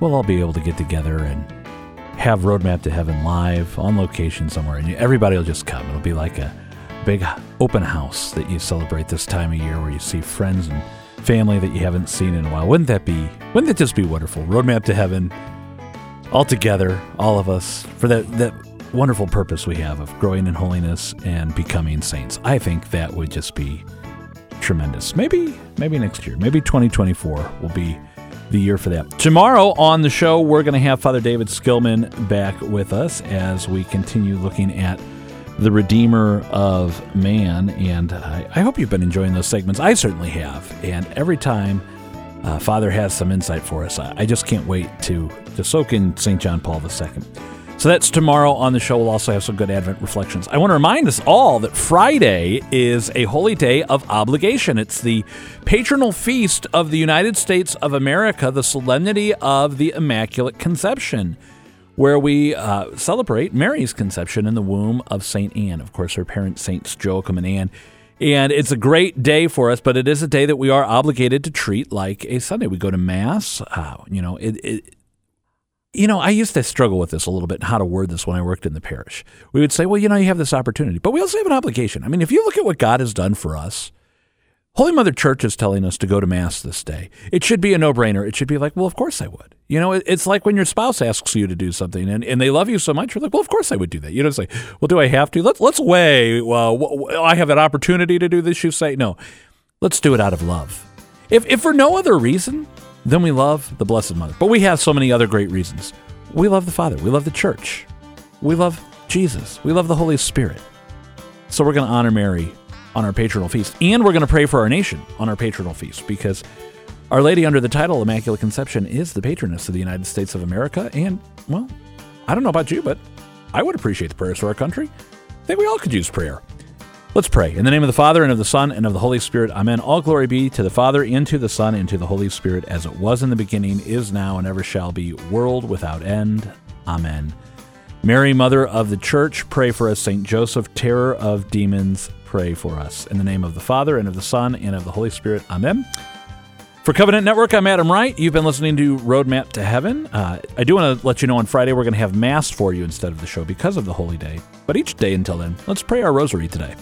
we'll 0.00 0.14
all 0.14 0.22
be 0.22 0.40
able 0.40 0.52
to 0.52 0.60
get 0.60 0.76
together 0.76 1.18
and 1.20 1.61
have 2.18 2.40
Roadmap 2.40 2.82
to 2.82 2.90
Heaven 2.90 3.24
live 3.24 3.78
on 3.78 3.96
location 3.96 4.48
somewhere, 4.48 4.78
and 4.78 4.94
everybody 4.94 5.36
will 5.36 5.44
just 5.44 5.66
come. 5.66 5.88
It'll 5.88 6.00
be 6.00 6.12
like 6.12 6.38
a 6.38 6.54
big 7.04 7.22
uh, 7.22 7.38
open 7.60 7.82
house 7.82 8.32
that 8.32 8.48
you 8.48 8.58
celebrate 8.58 9.08
this 9.08 9.26
time 9.26 9.52
of 9.52 9.58
year 9.58 9.80
where 9.80 9.90
you 9.90 9.98
see 9.98 10.20
friends 10.20 10.68
and 10.68 10.82
family 11.24 11.58
that 11.58 11.72
you 11.72 11.80
haven't 11.80 12.08
seen 12.08 12.34
in 12.34 12.44
a 12.44 12.50
while. 12.50 12.66
Wouldn't 12.66 12.88
that 12.88 13.04
be, 13.04 13.28
wouldn't 13.54 13.66
that 13.66 13.76
just 13.76 13.94
be 13.94 14.04
wonderful? 14.04 14.44
Roadmap 14.44 14.84
to 14.84 14.94
Heaven, 14.94 15.32
all 16.32 16.44
together, 16.44 17.00
all 17.18 17.38
of 17.38 17.48
us, 17.48 17.84
for 17.98 18.08
that, 18.08 18.30
that 18.38 18.54
wonderful 18.92 19.26
purpose 19.26 19.66
we 19.66 19.76
have 19.76 20.00
of 20.00 20.16
growing 20.18 20.46
in 20.46 20.54
holiness 20.54 21.14
and 21.24 21.54
becoming 21.54 22.02
saints. 22.02 22.38
I 22.44 22.58
think 22.58 22.90
that 22.90 23.12
would 23.12 23.30
just 23.30 23.54
be 23.54 23.84
tremendous. 24.60 25.16
Maybe, 25.16 25.58
maybe 25.78 25.98
next 25.98 26.26
year, 26.26 26.36
maybe 26.36 26.60
2024 26.60 27.52
will 27.60 27.68
be 27.70 27.98
the 28.50 28.60
year 28.60 28.78
for 28.78 28.90
that. 28.90 29.10
Tomorrow 29.18 29.72
on 29.72 30.02
the 30.02 30.10
show, 30.10 30.40
we're 30.40 30.62
going 30.62 30.74
to 30.74 30.80
have 30.80 31.00
Father 31.00 31.20
David 31.20 31.48
Skillman 31.48 32.28
back 32.28 32.60
with 32.60 32.92
us 32.92 33.20
as 33.22 33.68
we 33.68 33.84
continue 33.84 34.36
looking 34.36 34.78
at 34.78 35.00
the 35.58 35.70
Redeemer 35.70 36.40
of 36.50 37.14
Man. 37.14 37.70
And 37.70 38.12
I, 38.12 38.48
I 38.54 38.60
hope 38.60 38.78
you've 38.78 38.90
been 38.90 39.02
enjoying 39.02 39.32
those 39.34 39.46
segments. 39.46 39.80
I 39.80 39.94
certainly 39.94 40.30
have. 40.30 40.72
And 40.84 41.06
every 41.14 41.36
time 41.36 41.82
uh, 42.42 42.58
Father 42.58 42.90
has 42.90 43.14
some 43.14 43.30
insight 43.30 43.62
for 43.62 43.84
us, 43.84 43.98
I, 43.98 44.14
I 44.16 44.26
just 44.26 44.46
can't 44.46 44.66
wait 44.66 44.90
to, 45.02 45.30
to 45.56 45.64
soak 45.64 45.92
in 45.92 46.16
St. 46.16 46.40
John 46.40 46.60
Paul 46.60 46.82
II. 46.82 47.08
So 47.78 47.88
that's 47.88 48.10
tomorrow 48.10 48.52
on 48.52 48.72
the 48.72 48.78
show. 48.78 48.96
We'll 48.96 49.10
also 49.10 49.32
have 49.32 49.42
some 49.42 49.56
good 49.56 49.68
Advent 49.68 50.00
reflections. 50.00 50.46
I 50.46 50.56
want 50.56 50.70
to 50.70 50.74
remind 50.74 51.08
us 51.08 51.20
all 51.26 51.58
that 51.60 51.76
Friday 51.76 52.60
is 52.70 53.10
a 53.16 53.24
holy 53.24 53.56
day 53.56 53.82
of 53.82 54.08
obligation. 54.08 54.78
It's 54.78 55.00
the 55.00 55.24
patronal 55.62 56.14
feast 56.14 56.66
of 56.72 56.92
the 56.92 56.98
United 56.98 57.36
States 57.36 57.74
of 57.76 57.92
America, 57.92 58.52
the 58.52 58.62
Solemnity 58.62 59.34
of 59.34 59.78
the 59.78 59.92
Immaculate 59.96 60.60
Conception, 60.60 61.36
where 61.96 62.20
we 62.20 62.54
uh, 62.54 62.94
celebrate 62.96 63.52
Mary's 63.52 63.92
conception 63.92 64.46
in 64.46 64.54
the 64.54 64.62
womb 64.62 65.02
of 65.08 65.24
St. 65.24 65.56
Anne. 65.56 65.80
Of 65.80 65.92
course, 65.92 66.14
her 66.14 66.24
parents, 66.24 66.62
Saints 66.62 66.96
Joachim 67.02 67.36
and 67.36 67.46
Anne. 67.46 67.70
And 68.20 68.52
it's 68.52 68.70
a 68.70 68.76
great 68.76 69.24
day 69.24 69.48
for 69.48 69.72
us, 69.72 69.80
but 69.80 69.96
it 69.96 70.06
is 70.06 70.22
a 70.22 70.28
day 70.28 70.46
that 70.46 70.54
we 70.54 70.70
are 70.70 70.84
obligated 70.84 71.42
to 71.42 71.50
treat 71.50 71.90
like 71.90 72.24
a 72.26 72.38
Sunday. 72.38 72.68
We 72.68 72.78
go 72.78 72.92
to 72.92 72.96
Mass. 72.96 73.60
Uh, 73.60 73.96
you 74.06 74.22
know, 74.22 74.36
it, 74.36 74.52
it 74.62 74.94
you 75.92 76.06
know, 76.06 76.20
I 76.20 76.30
used 76.30 76.54
to 76.54 76.62
struggle 76.62 76.98
with 76.98 77.10
this 77.10 77.26
a 77.26 77.30
little 77.30 77.46
bit, 77.46 77.64
how 77.64 77.78
to 77.78 77.84
word 77.84 78.10
this 78.10 78.26
when 78.26 78.36
I 78.36 78.42
worked 78.42 78.64
in 78.64 78.72
the 78.72 78.80
parish. 78.80 79.24
We 79.52 79.60
would 79.60 79.72
say, 79.72 79.84
well, 79.84 80.00
you 80.00 80.08
know, 80.08 80.16
you 80.16 80.26
have 80.26 80.38
this 80.38 80.54
opportunity, 80.54 80.98
but 80.98 81.12
we 81.12 81.20
also 81.20 81.36
have 81.38 81.46
an 81.46 81.52
obligation. 81.52 82.02
I 82.02 82.08
mean, 82.08 82.22
if 82.22 82.32
you 82.32 82.42
look 82.44 82.56
at 82.56 82.64
what 82.64 82.78
God 82.78 83.00
has 83.00 83.12
done 83.12 83.34
for 83.34 83.56
us, 83.56 83.92
Holy 84.74 84.92
Mother 84.92 85.12
Church 85.12 85.44
is 85.44 85.54
telling 85.54 85.84
us 85.84 85.98
to 85.98 86.06
go 86.06 86.18
to 86.18 86.26
Mass 86.26 86.62
this 86.62 86.82
day. 86.82 87.10
It 87.30 87.44
should 87.44 87.60
be 87.60 87.74
a 87.74 87.78
no 87.78 87.92
brainer. 87.92 88.26
It 88.26 88.34
should 88.34 88.48
be 88.48 88.56
like, 88.56 88.74
well, 88.74 88.86
of 88.86 88.96
course 88.96 89.20
I 89.20 89.26
would. 89.26 89.54
You 89.68 89.80
know, 89.80 89.92
it's 89.92 90.26
like 90.26 90.46
when 90.46 90.56
your 90.56 90.64
spouse 90.64 91.02
asks 91.02 91.34
you 91.34 91.46
to 91.46 91.54
do 91.54 91.72
something 91.72 92.08
and, 92.08 92.24
and 92.24 92.40
they 92.40 92.50
love 92.50 92.70
you 92.70 92.78
so 92.78 92.94
much, 92.94 93.14
you're 93.14 93.20
like, 93.20 93.34
well, 93.34 93.42
of 93.42 93.50
course 93.50 93.70
I 93.70 93.76
would 93.76 93.90
do 93.90 94.00
that. 94.00 94.12
You 94.12 94.22
don't 94.22 94.32
say, 94.32 94.48
well, 94.80 94.86
do 94.86 94.98
I 94.98 95.08
have 95.08 95.30
to? 95.32 95.42
Let's, 95.42 95.60
let's 95.60 95.78
weigh, 95.78 96.40
well, 96.40 97.06
I 97.20 97.34
have 97.34 97.50
an 97.50 97.58
opportunity 97.58 98.18
to 98.18 98.30
do 98.30 98.40
this. 98.40 98.64
You 98.64 98.70
say, 98.70 98.96
no, 98.96 99.18
let's 99.82 100.00
do 100.00 100.14
it 100.14 100.20
out 100.20 100.32
of 100.32 100.40
love. 100.42 100.86
If, 101.28 101.44
if 101.46 101.60
for 101.60 101.74
no 101.74 101.98
other 101.98 102.16
reason, 102.16 102.66
then 103.04 103.22
we 103.22 103.30
love 103.30 103.76
the 103.78 103.84
Blessed 103.84 104.16
Mother. 104.16 104.34
But 104.38 104.46
we 104.46 104.60
have 104.60 104.80
so 104.80 104.92
many 104.92 105.10
other 105.10 105.26
great 105.26 105.50
reasons. 105.50 105.92
We 106.32 106.48
love 106.48 106.66
the 106.66 106.72
Father. 106.72 106.96
We 106.96 107.10
love 107.10 107.24
the 107.24 107.30
church. 107.30 107.86
We 108.40 108.54
love 108.54 108.82
Jesus. 109.08 109.62
We 109.64 109.72
love 109.72 109.88
the 109.88 109.96
Holy 109.96 110.16
Spirit. 110.16 110.60
So 111.48 111.64
we're 111.64 111.72
going 111.72 111.86
to 111.86 111.92
honor 111.92 112.10
Mary 112.10 112.52
on 112.94 113.04
our 113.04 113.12
patronal 113.12 113.50
feast. 113.50 113.74
And 113.80 114.04
we're 114.04 114.12
going 114.12 114.22
to 114.22 114.26
pray 114.26 114.46
for 114.46 114.60
our 114.60 114.68
nation 114.68 115.02
on 115.18 115.28
our 115.28 115.36
patronal 115.36 115.74
feast 115.74 116.06
because 116.06 116.42
Our 117.10 117.20
Lady, 117.20 117.44
under 117.44 117.60
the 117.60 117.68
title 117.68 118.00
Immaculate 118.00 118.40
Conception, 118.40 118.86
is 118.86 119.12
the 119.12 119.20
patroness 119.20 119.68
of 119.68 119.74
the 119.74 119.80
United 119.80 120.06
States 120.06 120.34
of 120.34 120.42
America. 120.42 120.88
And, 120.94 121.20
well, 121.48 121.68
I 122.26 122.34
don't 122.34 122.42
know 122.42 122.48
about 122.48 122.70
you, 122.70 122.82
but 122.82 122.96
I 123.52 123.62
would 123.62 123.74
appreciate 123.74 124.08
the 124.08 124.14
prayers 124.14 124.38
for 124.38 124.46
our 124.46 124.54
country. 124.54 124.88
I 124.88 125.44
think 125.44 125.58
we 125.58 125.66
all 125.66 125.78
could 125.78 125.92
use 125.92 126.08
prayer. 126.08 126.40
Let's 127.14 127.28
pray. 127.28 127.54
In 127.54 127.66
the 127.66 127.70
name 127.70 127.82
of 127.82 127.88
the 127.88 127.92
Father, 127.92 128.22
and 128.22 128.32
of 128.32 128.38
the 128.38 128.44
Son, 128.44 128.72
and 128.72 128.86
of 128.86 128.94
the 128.94 128.98
Holy 128.98 129.18
Spirit. 129.18 129.50
Amen. 129.50 129.80
All 129.80 130.00
glory 130.00 130.26
be 130.26 130.48
to 130.48 130.62
the 130.62 130.70
Father, 130.70 131.04
and 131.04 131.26
to 131.26 131.36
the 131.36 131.48
Son, 131.48 131.74
and 131.74 131.86
to 131.90 131.98
the 131.98 132.06
Holy 132.06 132.30
Spirit, 132.30 132.64
as 132.68 132.86
it 132.86 132.96
was 132.96 133.22
in 133.22 133.28
the 133.28 133.36
beginning, 133.36 133.80
is 133.80 134.14
now, 134.14 134.38
and 134.38 134.46
ever 134.46 134.62
shall 134.62 134.92
be, 134.92 135.12
world 135.30 135.68
without 135.68 136.02
end. 136.02 136.50
Amen. 136.86 137.34
Mary, 138.02 138.32
Mother 138.32 138.66
of 138.66 138.88
the 138.88 138.96
Church, 138.96 139.46
pray 139.50 139.72
for 139.72 139.90
us. 139.90 140.00
Saint 140.00 140.22
Joseph, 140.22 140.72
terror 140.72 141.14
of 141.16 141.50
demons, 141.50 142.08
pray 142.24 142.54
for 142.54 142.78
us. 142.78 143.06
In 143.08 143.18
the 143.18 143.24
name 143.24 143.44
of 143.44 143.54
the 143.54 143.60
Father, 143.60 143.98
and 143.98 144.08
of 144.08 144.14
the 144.14 144.22
Son, 144.22 144.54
and 144.54 144.74
of 144.74 144.86
the 144.86 144.92
Holy 144.92 145.10
Spirit. 145.10 145.44
Amen. 145.50 145.84
For 146.82 146.94
Covenant 146.94 147.26
Network, 147.26 147.52
I'm 147.52 147.66
Adam 147.66 147.92
Wright. 147.92 148.18
You've 148.18 148.32
been 148.32 148.46
listening 148.46 148.78
to 148.78 148.96
Roadmap 148.96 149.50
to 149.50 149.62
Heaven. 149.62 150.06
Uh, 150.06 150.40
I 150.56 150.64
do 150.64 150.76
want 150.76 150.98
to 150.98 151.06
let 151.06 151.20
you 151.20 151.28
know 151.28 151.36
on 151.36 151.44
Friday 151.44 151.74
we're 151.74 151.84
going 151.84 151.92
to 151.92 151.98
have 151.98 152.16
Mass 152.16 152.50
for 152.50 152.72
you 152.72 152.84
instead 152.84 153.12
of 153.12 153.20
the 153.20 153.26
show 153.26 153.44
because 153.44 153.76
of 153.76 153.84
the 153.84 153.92
Holy 153.92 154.16
Day. 154.16 154.40
But 154.64 154.78
each 154.78 154.94
day 154.94 155.12
until 155.12 155.36
then, 155.36 155.54
let's 155.66 155.82
pray 155.82 156.00
our 156.00 156.14
rosary 156.14 156.48
today. 156.48 156.74